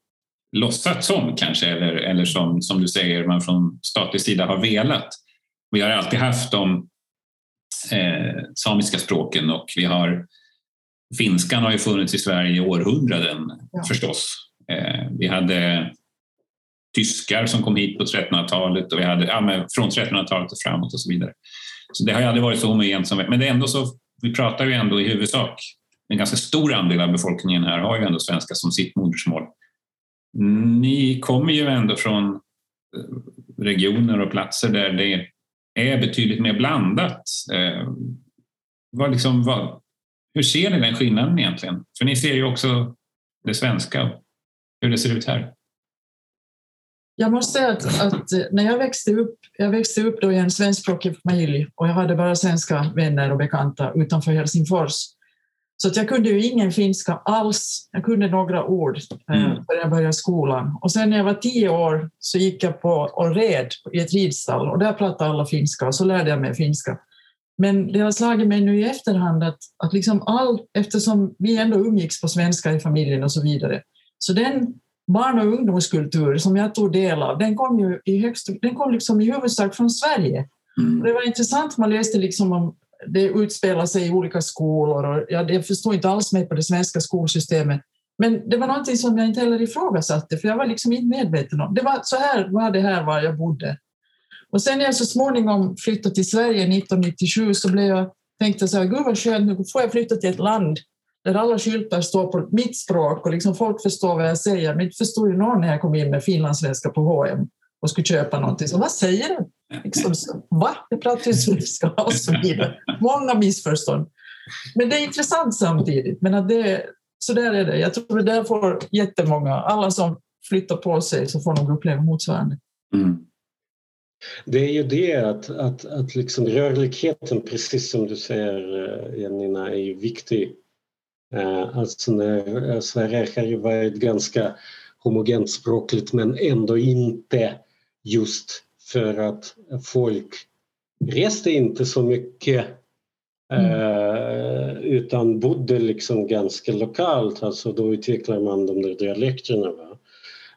låtsats 0.57 1.07
som 1.07 1.37
kanske 1.37 1.67
eller, 1.67 1.93
eller 1.93 2.25
som, 2.25 2.63
som 2.63 2.81
du 2.81 2.89
säger 2.89 3.27
man 3.27 3.41
från 3.41 3.79
statlig 3.83 4.23
sida 4.23 4.47
har 4.47 4.61
velat. 4.61 5.09
Vi 5.71 5.81
har 5.81 5.91
alltid 5.91 6.19
haft 6.19 6.53
de 6.53 6.89
eh, 7.93 8.43
samiska 8.55 8.99
språken 8.99 9.51
och 9.51 9.67
vi 9.77 9.85
har 9.85 10.27
Finskan 11.19 11.63
har 11.63 11.73
ju 11.73 11.79
funnits 11.79 12.15
i 12.15 12.19
Sverige 12.19 12.57
i 12.57 12.61
århundraden 12.61 13.51
ja. 13.73 13.83
förstås. 13.89 14.37
Eh, 14.73 15.07
vi 15.19 15.27
hade 15.27 15.91
tyskar 16.97 17.47
som 17.47 17.63
kom 17.63 17.77
hit 17.77 17.99
på 17.99 18.05
1300-talet 18.05 18.93
och 18.93 18.99
vi 18.99 19.05
hade 19.05 19.27
ja, 19.27 19.41
men 19.41 19.67
från 19.75 19.91
1300-talet 19.91 20.53
och 20.53 20.59
framåt 20.65 20.95
och 20.95 21.01
så 21.01 21.11
vidare. 21.11 21.33
Så 21.93 22.05
det 22.05 22.13
har 22.13 22.21
ju 22.21 22.27
aldrig 22.27 22.43
varit 22.43 22.59
så 22.59 22.69
homogent 22.69 23.09
som 23.09 23.19
men 23.19 23.41
det 23.41 23.47
är 23.47 23.51
ändå 23.51 23.67
så. 23.67 23.87
Vi 24.23 24.35
pratar 24.35 24.67
ju 24.67 24.73
ändå 24.73 25.01
i 25.01 25.09
huvudsak 25.09 25.61
en 26.09 26.19
ganska 26.19 26.37
stor 26.37 26.75
andel 26.75 27.01
av 27.01 27.13
befolkningen 27.13 27.65
här 27.65 27.79
har 27.79 27.99
ju 27.99 28.07
ändå 28.07 28.19
svenska 28.19 28.55
som 28.55 28.73
sitt 28.73 28.97
modersmål. 28.97 29.43
Ni 30.81 31.21
kommer 31.21 31.53
ju 31.53 31.67
ändå 31.67 31.97
från 31.97 32.35
eh, 32.35 33.17
regioner 33.59 34.21
och 34.21 34.31
platser 34.31 34.69
där 34.69 34.93
det 34.93 35.29
är 35.75 36.01
betydligt 36.01 36.41
mer 36.41 36.53
blandat. 36.53 37.23
Eh, 37.53 37.93
vad 38.91 39.11
liksom, 39.11 39.43
vad, 39.43 39.81
hur 40.37 40.43
ser 40.43 40.71
ni 40.71 40.81
den 40.81 40.95
skillnaden 40.95 41.39
egentligen? 41.39 41.85
För 41.99 42.05
ni 42.05 42.17
ser 42.17 42.35
ju 42.35 42.45
också 42.45 42.95
det 43.45 43.55
svenska, 43.55 44.11
hur 44.81 44.91
det 44.91 44.99
ser 44.99 45.17
ut 45.17 45.27
här. 45.27 45.53
Jag 47.15 47.33
måste 47.33 47.53
säga 47.53 47.69
att, 47.69 48.01
att, 48.01 48.53
när 48.53 48.65
jag 48.65 48.79
växte 48.79 49.13
upp, 49.13 49.39
jag 49.59 49.71
växte 49.71 50.03
upp 50.03 50.21
då 50.21 50.33
i 50.33 50.37
en 50.37 50.51
svenskspråkig 50.51 51.17
familj 51.23 51.67
och 51.75 51.89
jag 51.89 51.93
hade 51.93 52.17
bara 52.17 52.35
svenska 52.35 52.93
vänner 52.97 53.33
och 53.33 53.39
bekanta 53.39 53.93
utanför 53.95 54.33
Helsingfors. 54.33 54.93
Så 55.77 55.89
att 55.89 55.97
jag 55.97 56.09
kunde 56.09 56.29
ju 56.29 56.43
ingen 56.43 56.73
finska 56.73 57.21
alls. 57.25 57.89
Jag 57.93 58.05
kunde 58.05 58.29
några 58.29 58.65
ord 58.65 58.97
eh, 58.97 59.37
mm. 59.37 59.51
när 59.51 59.77
jag 59.81 59.91
började 59.91 60.13
skolan. 60.13 60.79
Och 60.81 60.93
sen 60.93 61.11
när 61.11 61.17
jag 61.17 61.25
var 61.25 61.35
tio 61.35 61.69
år 61.69 62.11
så 62.19 62.39
gick 62.39 62.63
jag 62.63 62.83
på 62.83 63.11
och 63.13 63.35
red 63.35 63.69
i 63.93 64.01
ett 64.01 64.13
ridstall 64.13 64.69
och 64.69 64.79
där 64.79 64.93
pratade 64.93 65.31
alla 65.31 65.47
finska 65.47 65.87
och 65.87 65.95
så 65.95 66.05
lärde 66.05 66.31
jag 66.31 66.41
mig 66.41 66.55
finska. 66.55 66.99
Men 67.59 67.93
det 67.93 68.01
har 68.01 68.11
slagit 68.11 68.49
mig 68.49 68.61
nu 68.61 68.81
i 68.81 68.85
efterhand 68.85 69.45
att, 69.45 69.59
att 69.85 69.93
liksom 69.93 70.23
all, 70.27 70.61
eftersom 70.79 71.35
vi 71.39 71.57
ändå 71.59 71.79
umgicks 71.79 72.21
på 72.21 72.29
svenska 72.29 72.73
i 72.73 72.81
familjen 72.81 73.23
och 73.23 73.33
så 73.33 73.43
vidare, 73.43 73.83
så 74.19 74.33
den 74.33 74.75
barn 75.13 75.39
och 75.39 75.47
ungdomskultur 75.47 76.37
som 76.37 76.57
jag 76.57 76.75
tog 76.75 76.93
del 76.93 77.23
av, 77.23 77.39
den 77.39 77.57
kom 77.57 77.81
ju 77.81 78.01
i, 78.05 78.19
högst, 78.19 78.49
den 78.63 78.75
kom 78.75 78.93
liksom 78.93 79.21
i 79.21 79.33
huvudsak 79.33 79.75
från 79.75 79.91
Sverige. 79.91 80.49
Mm. 80.81 81.03
det 81.03 81.13
var 81.13 81.27
intressant, 81.27 81.79
man 81.79 81.91
läste 81.91 82.19
liksom 82.19 82.53
om 82.53 82.77
det 83.07 83.23
utspelar 83.23 83.87
sig 83.87 84.07
i 84.07 84.11
olika 84.11 84.41
skolor 84.41 85.05
och 85.05 85.27
jag, 85.29 85.51
jag 85.51 85.67
förstod 85.67 85.95
inte 85.95 86.09
alls 86.09 86.33
mig 86.33 86.49
på 86.49 86.55
det 86.55 86.63
svenska 86.63 87.01
skolsystemet. 87.01 87.81
Men 88.19 88.49
det 88.49 88.57
var 88.57 88.67
någonting 88.67 88.97
som 88.97 89.19
jag 89.19 89.27
inte 89.27 89.41
heller 89.41 89.63
ifrågasatte, 89.63 90.37
för 90.37 90.49
jag 90.49 90.57
var 90.57 90.67
liksom 90.67 90.93
inte 90.93 91.19
medveten 91.19 91.61
om. 91.61 91.75
Det 91.75 91.83
var 91.83 92.01
så 92.03 92.17
här 92.17 92.49
var 92.51 92.71
det 92.71 92.81
här 92.81 93.05
var 93.05 93.23
jag 93.23 93.37
bodde. 93.37 93.79
Och 94.57 94.63
sen 94.63 94.79
när 94.79 94.85
jag 94.85 94.95
så 94.95 95.05
småningom 95.05 95.77
flyttade 95.77 96.15
till 96.15 96.31
Sverige 96.31 96.63
1997 96.63 97.55
så 97.55 97.73
blev 97.73 97.85
jag, 97.85 98.11
tänkte 98.39 98.69
så 98.69 98.79
här, 98.79 98.85
gud 98.85 99.05
vad 99.05 99.19
skönt, 99.19 99.47
nu 99.47 99.65
får 99.73 99.83
jag 99.83 99.93
flytta 99.93 100.17
till 100.17 100.31
ett 100.31 100.39
land 100.39 100.79
där 101.25 101.35
alla 101.35 101.59
skyltar 101.59 102.01
står 102.01 102.27
på 102.27 102.49
mitt 102.53 102.79
språk 102.79 103.27
och 103.27 103.33
liksom 103.33 103.55
folk 103.55 103.83
förstår 103.83 104.15
vad 104.15 104.29
jag 104.29 104.39
säger. 104.39 104.75
Men 104.75 104.85
inte 104.85 104.97
förstod 104.97 105.31
ju 105.31 105.37
någon 105.37 105.61
när 105.61 105.69
jag 105.69 105.81
kom 105.81 105.95
in 105.95 106.11
med 106.11 106.25
finlandssvenska 106.25 106.91
på 106.91 107.01
H&M 107.01 107.49
och 107.83 107.91
skulle 107.91 108.05
köpa 108.05 108.41
någonting. 108.41 108.69
Så 108.69 108.79
vad 108.79 108.91
säger 108.91 109.29
du? 109.29 109.51
Liksom, 109.85 110.15
Va? 110.51 110.77
Jag 110.91 111.01
pratar 111.01 111.27
ju 111.27 111.33
svenska 111.33 111.91
och 111.91 112.13
så 112.13 112.33
vidare. 112.43 112.75
Många 113.01 113.35
missförstånd. 113.35 114.09
Men 114.75 114.89
det 114.89 114.97
är 114.97 115.05
intressant 115.05 115.55
samtidigt. 115.55 116.23
Men 116.23 116.35
att 116.35 116.49
det, 116.49 116.83
så 117.19 117.33
där 117.33 117.53
är 117.53 117.65
det. 117.65 117.79
Jag 117.79 117.95
tror 117.95 118.17
det 118.17 118.33
där 118.33 118.45
får 118.45 118.79
jättemånga, 118.91 119.55
alla 119.55 119.91
som 119.91 120.21
flyttar 120.49 120.77
på 120.77 121.01
sig 121.01 121.27
så 121.27 121.41
får 121.41 121.57
de 121.57 121.71
uppleva 121.71 122.03
motsvarande. 122.03 122.59
Mm. 122.95 123.27
Det 124.45 124.59
är 124.59 124.73
ju 124.73 124.83
det 124.83 125.15
att, 125.15 125.51
att, 125.51 125.85
att 125.85 126.15
liksom 126.15 126.47
rörligheten, 126.47 127.43
precis 127.43 127.91
som 127.91 128.07
du 128.07 128.17
säger 128.17 128.85
eh, 128.85 129.23
Janina, 129.23 129.71
är 129.71 129.79
ju 129.79 129.95
viktig. 129.95 130.53
Eh, 131.33 131.79
alltså 131.79 132.13
när 132.13 132.71
eh, 132.71 132.81
Sverige 132.81 133.29
har 133.37 133.43
ju 133.43 133.57
varit 133.57 133.95
ganska 133.95 134.55
homogent 134.99 135.51
språkligt 135.51 136.13
men 136.13 136.39
ändå 136.39 136.79
inte 136.79 137.55
just 138.05 138.63
för 138.93 139.19
att 139.19 139.55
folk 139.85 140.35
reste 141.05 141.51
inte 141.51 141.87
så 141.87 142.03
mycket 142.03 142.67
mm. 143.53 144.77
utan 144.77 145.41
bodde 145.41 145.79
liksom 145.79 146.27
ganska 146.27 146.73
lokalt, 146.73 147.43
alltså 147.43 147.73
då 147.73 147.95
utvecklar 147.95 148.41
man 148.41 148.67
de 148.67 148.83
där 148.83 148.95
dialekterna. 148.95 149.73
Va? 149.73 149.96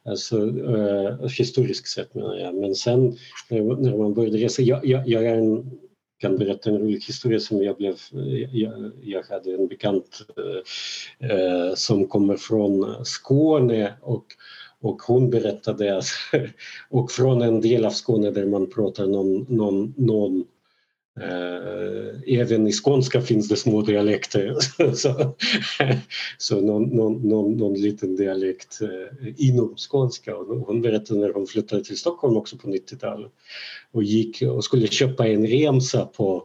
Alltså 0.10 0.38
eh, 0.48 1.30
historiskt 1.38 1.88
sett 1.88 2.14
menar 2.14 2.36
jag. 2.36 2.56
Men 2.56 2.76
sen 2.76 3.18
när, 3.50 3.98
man 3.98 4.14
började 4.14 4.38
resa, 4.38 4.62
jag, 4.62 4.86
jag, 4.86 5.08
jag 5.08 5.26
en, 5.26 5.72
kan 6.18 6.38
berätta 6.38 6.70
en 6.70 6.78
rolig 6.78 7.00
historia 7.00 7.40
som 7.40 7.64
jag 7.64 7.78
blev, 7.78 7.94
eh, 8.14 8.56
jag, 8.56 8.92
jag 9.02 9.24
hade 9.24 9.54
en 9.54 9.68
bekant 9.68 10.22
eh, 10.38 11.30
eh, 11.30 11.74
som 11.76 12.08
kommer 12.08 12.38
från 12.38 13.06
Skåne 13.06 13.94
och 14.02 14.26
och 14.82 15.02
hon 15.02 15.30
berättade 15.30 15.98
att, 15.98 16.06
och 16.90 17.12
från 17.12 17.42
en 17.42 17.62
del 17.62 17.86
av 17.86 17.90
Skåne 17.90 18.32
där 18.32 18.46
man 18.46 18.70
pratar 18.70 19.08
någon, 19.08 19.46
någon, 19.50 19.94
någon 19.98 20.46
Eh, 21.20 22.40
även 22.40 22.68
i 22.68 22.72
skånska 22.72 23.22
finns 23.22 23.50
det 23.50 23.56
små 23.56 23.82
dialekter. 23.82 24.56
så 24.94 25.36
så 26.38 26.62
någon, 26.62 26.84
någon, 26.84 27.30
någon, 27.30 27.58
någon 27.58 27.74
liten 27.74 28.16
dialekt 28.16 28.82
eh, 28.82 29.34
inom 29.38 29.76
skånska. 29.76 30.36
hon 30.36 30.82
berättade 30.82 31.20
när 31.20 31.34
hon 31.34 31.48
flyttade 31.48 31.84
till 31.84 31.98
Stockholm 31.98 32.38
också 32.38 32.58
på 32.58 32.68
90-talet 32.68 33.32
och 33.92 34.04
gick 34.04 34.42
och 34.42 34.64
skulle 34.64 34.88
köpa 34.88 35.28
en 35.28 35.48
remsa 35.48 36.06
på, 36.06 36.44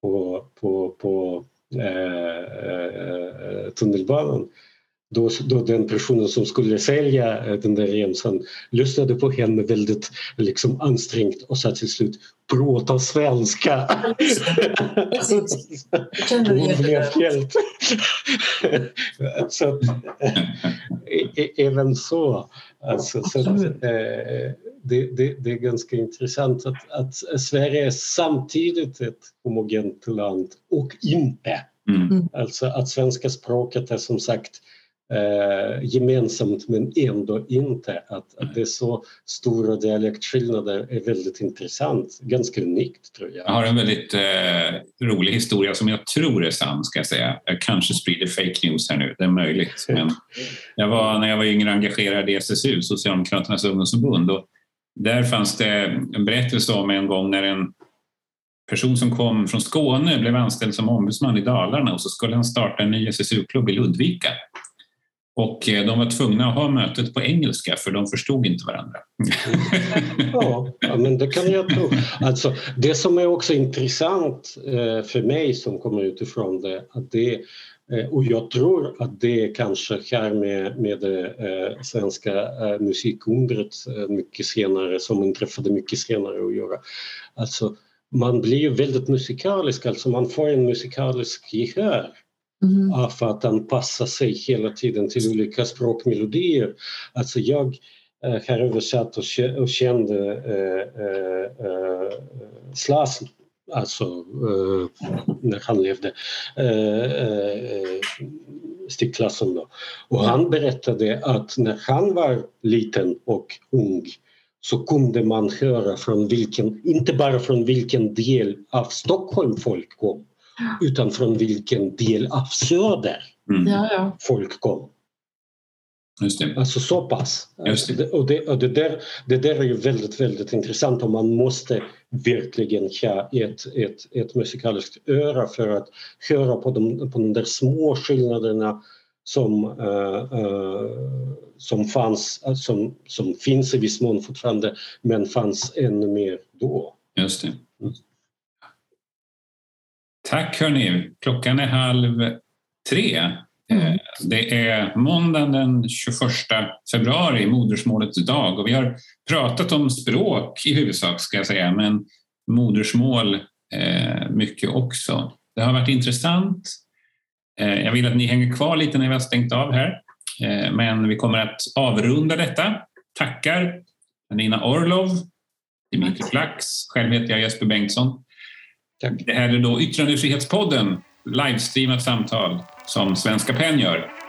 på, 0.00 0.46
på, 0.60 0.88
på 0.90 1.44
eh, 1.74 2.68
eh, 2.68 3.66
eh 3.66 3.70
tunnelbanan 3.70 4.48
då, 5.12 5.30
då 5.46 5.62
den 5.64 5.88
personen 5.88 6.28
som 6.28 6.46
skulle 6.46 6.78
sälja 6.78 7.46
eh, 7.46 7.54
den 7.54 7.74
där 7.74 7.86
remsan 7.86 8.42
lyssnade 8.70 9.14
på 9.14 9.30
henne 9.30 9.62
väldigt 9.62 10.10
liksom, 10.36 10.80
ansträngt 10.80 11.42
och 11.42 11.58
sa 11.58 11.70
till 11.70 11.90
slut 11.90 12.18
prata 12.52 12.98
svenska. 12.98 13.88
Hon 16.30 16.74
blev 16.78 17.02
helt... 17.02 17.52
så, 19.48 19.80
även 21.56 21.94
så. 21.94 22.50
Alltså, 22.82 23.22
så 23.22 23.38
eh, 23.38 24.52
det, 24.82 25.16
det, 25.16 25.34
det, 25.38 25.50
är 25.50 25.58
ganska 25.58 25.96
intressant 25.96 26.66
att, 26.66 26.90
att 26.90 27.40
Sverige 27.40 27.86
är 27.86 27.90
samtidigt 27.90 29.00
ett 29.00 29.18
homogent 29.44 30.06
land 30.06 30.48
och 30.70 30.96
inte. 31.02 31.60
Mm. 31.88 32.02
mm. 32.02 32.28
Alltså 32.32 32.66
att 32.66 32.88
svenska 32.88 33.30
språket 33.30 33.90
är 33.90 33.96
som 33.96 34.18
sagt 34.20 34.60
eh, 35.12 35.84
gemensamt 35.84 36.68
men 36.68 36.92
ändå 36.96 37.46
inte. 37.48 38.02
Att, 38.08 38.38
att 38.38 38.54
det 38.54 38.60
är 38.60 38.64
så 38.64 39.04
stora 39.26 39.76
dialektskillnader 39.76 40.86
är 40.90 41.04
väldigt 41.04 41.40
intressant, 41.40 42.20
ganska 42.22 42.62
unikt 42.62 43.14
tror 43.14 43.30
jag. 43.30 43.46
Jag 43.46 43.52
har 43.52 43.64
en 43.64 43.76
väldigt 43.76 44.14
eh, 44.14 45.06
rolig 45.06 45.32
historia 45.32 45.74
som 45.74 45.88
jag 45.88 46.06
tror 46.06 46.44
är 46.44 46.50
sann 46.50 46.84
ska 46.84 46.98
jag 46.98 47.06
säga. 47.06 47.40
Jag 47.44 47.60
kanske 47.60 47.94
sprider 47.94 48.26
fake 48.26 48.54
news 48.62 48.90
här 48.90 48.96
nu, 48.96 49.14
det 49.18 49.24
är 49.24 49.28
möjligt. 49.28 49.86
Men 49.88 50.10
jag 50.76 50.88
var, 50.88 51.18
när 51.18 51.28
jag 51.28 51.36
var 51.36 51.44
yngre 51.44 51.72
engagerad 51.72 52.30
i 52.30 52.34
SSU, 52.34 52.82
Socialdemokraternas 52.82 53.64
ungdomsförbund, 53.64 54.30
och 54.30 54.46
där 55.00 55.22
fanns 55.22 55.56
det 55.56 55.68
en 56.14 56.24
berättelse 56.24 56.72
om 56.72 56.90
en 56.90 57.06
gång 57.06 57.30
när 57.30 57.42
en 57.42 57.72
person 58.70 58.96
som 58.96 59.16
kom 59.16 59.48
från 59.48 59.60
Skåne 59.60 60.18
blev 60.18 60.36
anställd 60.36 60.74
som 60.74 60.88
ombudsman 60.88 61.36
i 61.36 61.40
Dalarna 61.40 61.92
och 61.92 62.00
så 62.00 62.08
skulle 62.08 62.34
han 62.34 62.44
starta 62.44 62.82
en 62.82 62.90
ny 62.90 63.08
SSU-klubb 63.08 63.68
i 63.68 63.72
Ludvika. 63.72 64.28
Och 65.34 65.68
eh, 65.68 65.86
de 65.86 65.98
var 65.98 66.10
tvungna 66.10 66.48
att 66.48 66.54
ha 66.54 66.68
mötet 66.68 67.14
på 67.14 67.22
engelska 67.22 67.76
för 67.76 67.90
de 67.90 68.06
förstod 68.06 68.46
inte 68.46 68.64
varandra. 68.66 68.98
ja, 70.32 70.96
men 70.96 71.18
det 71.18 71.26
kan 71.26 71.50
jag 71.50 71.68
tro. 71.68 71.90
Alltså, 72.20 72.54
det 72.78 72.94
som 72.94 73.18
är 73.18 73.26
också 73.26 73.52
intressant 73.52 74.56
eh, 74.66 75.02
för 75.02 75.22
mig 75.22 75.54
som 75.54 75.78
kommer 75.78 76.02
utifrån 76.02 76.60
det, 76.60 76.84
att 76.90 77.10
det 77.10 77.34
eh, 77.92 78.06
och 78.10 78.24
jag 78.24 78.50
tror 78.50 79.02
att 79.02 79.20
det 79.20 79.48
kanske 79.48 80.00
här 80.10 80.34
med, 80.34 80.78
med 80.78 81.00
det 81.00 81.34
svenska 81.82 82.48
musikundret 82.80 83.74
mycket 84.08 84.46
senare, 84.46 85.00
som 85.00 85.24
inträffade 85.24 85.70
mycket 85.70 85.98
senare 85.98 86.46
att 86.46 86.56
göra. 86.56 86.78
Alltså, 87.34 87.76
man 88.14 88.40
blir 88.40 88.58
ju 88.58 88.74
väldigt 88.74 89.08
musikalisk, 89.08 89.86
alltså 89.86 90.08
man 90.08 90.28
får 90.28 90.48
en 90.48 90.64
musikalisk 90.66 91.54
gehör 91.54 92.12
Mm. 92.62 93.10
För 93.10 93.26
att 93.26 93.44
anpassa 93.44 94.06
sig 94.06 94.32
hela 94.32 94.70
tiden 94.70 95.08
till 95.08 95.30
olika 95.30 95.64
språkmelodier. 95.64 96.74
Alltså 97.12 97.40
jag 97.40 97.76
har 98.22 98.58
översatt 98.58 99.16
och, 99.16 99.68
kände 99.68 100.36
äh, 100.36 101.66
äh, 101.66 102.12
Slas, 102.74 103.20
alltså 103.72 104.04
äh, 104.04 105.06
när 105.40 105.60
han 105.62 105.82
levde, 105.82 106.08
äh, 106.56 108.00
Stig 108.88 109.14
Claesson 109.14 109.54
då. 109.54 109.68
Och 110.08 110.20
han 110.20 110.50
berättade 110.50 111.20
att 111.22 111.58
när 111.58 111.78
han 111.80 112.14
var 112.14 112.42
liten 112.62 113.18
och 113.24 113.46
ung 113.72 114.06
så 114.60 114.78
kunde 114.78 115.24
man 115.24 115.50
höra 115.50 115.96
från 115.96 116.28
vilken, 116.28 116.80
inte 116.84 117.12
bara 117.12 117.38
från 117.38 117.64
vilken 117.64 118.14
del 118.14 118.56
av 118.70 118.84
Stockholm 118.84 119.56
folk 119.56 119.96
kom 119.96 120.26
utan 120.80 121.10
från 121.10 121.38
vilken 121.38 121.96
del 121.96 122.26
av 122.26 122.44
söder 122.44 123.22
mm. 123.50 124.10
folk 124.20 124.60
kom. 124.60 124.88
Just 126.22 126.38
det. 126.38 126.56
Alltså 126.56 126.80
så 126.80 127.08
pass. 127.08 127.48
Just 127.66 127.96
det. 127.96 128.10
Och, 128.10 128.26
det, 128.26 128.48
och 128.48 128.58
det, 128.58 128.68
där, 128.68 129.00
det 129.26 129.36
där 129.36 129.54
är 129.54 129.62
ju 129.62 129.76
väldigt, 129.76 130.20
väldigt 130.20 130.52
intressant 130.52 131.02
och 131.02 131.10
man 131.10 131.34
måste 131.34 131.82
verkligen 132.10 132.82
ha 133.02 133.30
ett, 133.32 133.66
ett, 133.76 133.96
ett 134.10 134.34
musikaliskt 134.34 135.08
öra 135.08 135.48
för 135.48 135.68
att 135.68 135.88
höra 136.28 136.56
på 136.56 136.70
de, 136.70 137.10
på 137.10 137.18
de 137.18 137.32
där 137.32 137.44
små 137.44 137.96
skillnaderna 137.96 138.82
som, 139.24 139.64
uh, 139.64 140.32
uh, 140.32 141.34
som, 141.58 141.84
fanns, 141.84 142.40
som, 142.64 142.94
som 143.06 143.34
finns 143.34 143.74
i 143.74 143.78
viss 143.78 144.00
mån 144.00 144.22
fortfarande 144.22 144.76
men 145.02 145.26
fanns 145.26 145.72
ännu 145.76 146.06
mer 146.06 146.38
då. 146.60 146.96
Just 147.16 147.42
det. 147.42 147.52
Mm. 150.32 150.44
Tack 150.44 150.60
hörni. 150.60 151.10
Klockan 151.20 151.58
är 151.58 151.66
halv 151.66 152.36
tre. 152.90 153.32
Mm. 153.70 153.86
Eh, 153.86 153.96
det 154.20 154.68
är 154.68 154.96
måndagen 154.96 155.52
den 155.52 155.88
21 155.88 156.18
februari, 156.92 157.46
modersmålets 157.46 158.26
dag 158.26 158.58
och 158.58 158.68
vi 158.68 158.72
har 158.72 158.96
pratat 159.30 159.72
om 159.72 159.90
språk 159.90 160.66
i 160.66 160.74
huvudsak 160.74 161.20
ska 161.20 161.36
jag 161.36 161.46
säga, 161.46 161.72
men 161.72 162.04
modersmål 162.50 163.34
eh, 163.74 164.30
mycket 164.30 164.70
också. 164.70 165.32
Det 165.56 165.62
har 165.62 165.72
varit 165.72 165.88
intressant. 165.88 166.68
Eh, 167.60 167.80
jag 167.80 167.92
vill 167.92 168.06
att 168.06 168.16
ni 168.16 168.26
hänger 168.26 168.56
kvar 168.56 168.76
lite 168.76 168.98
när 168.98 169.06
vi 169.08 169.12
har 169.12 169.20
stängt 169.20 169.52
av 169.52 169.72
här, 169.72 170.00
eh, 170.42 170.72
men 170.72 171.08
vi 171.08 171.16
kommer 171.16 171.38
att 171.38 171.60
avrunda 171.76 172.36
detta. 172.36 172.76
Tackar 173.18 173.82
Nina 174.34 174.64
Orlov, 174.64 175.08
Dimitri 175.90 176.24
Flax, 176.30 176.66
själv 176.88 177.12
heter 177.12 177.30
jag 177.30 177.40
Jesper 177.40 177.66
Bengtsson. 177.66 178.24
Tack. 179.02 179.12
Det 179.26 179.32
här 179.32 179.48
är 179.48 179.58
då 179.58 179.80
Yttrandefrihetspodden, 179.80 181.02
livestreamat 181.24 182.02
samtal 182.02 182.62
som 182.86 183.16
Svenska 183.16 183.52
PEN 183.52 183.78
gör. 183.78 184.21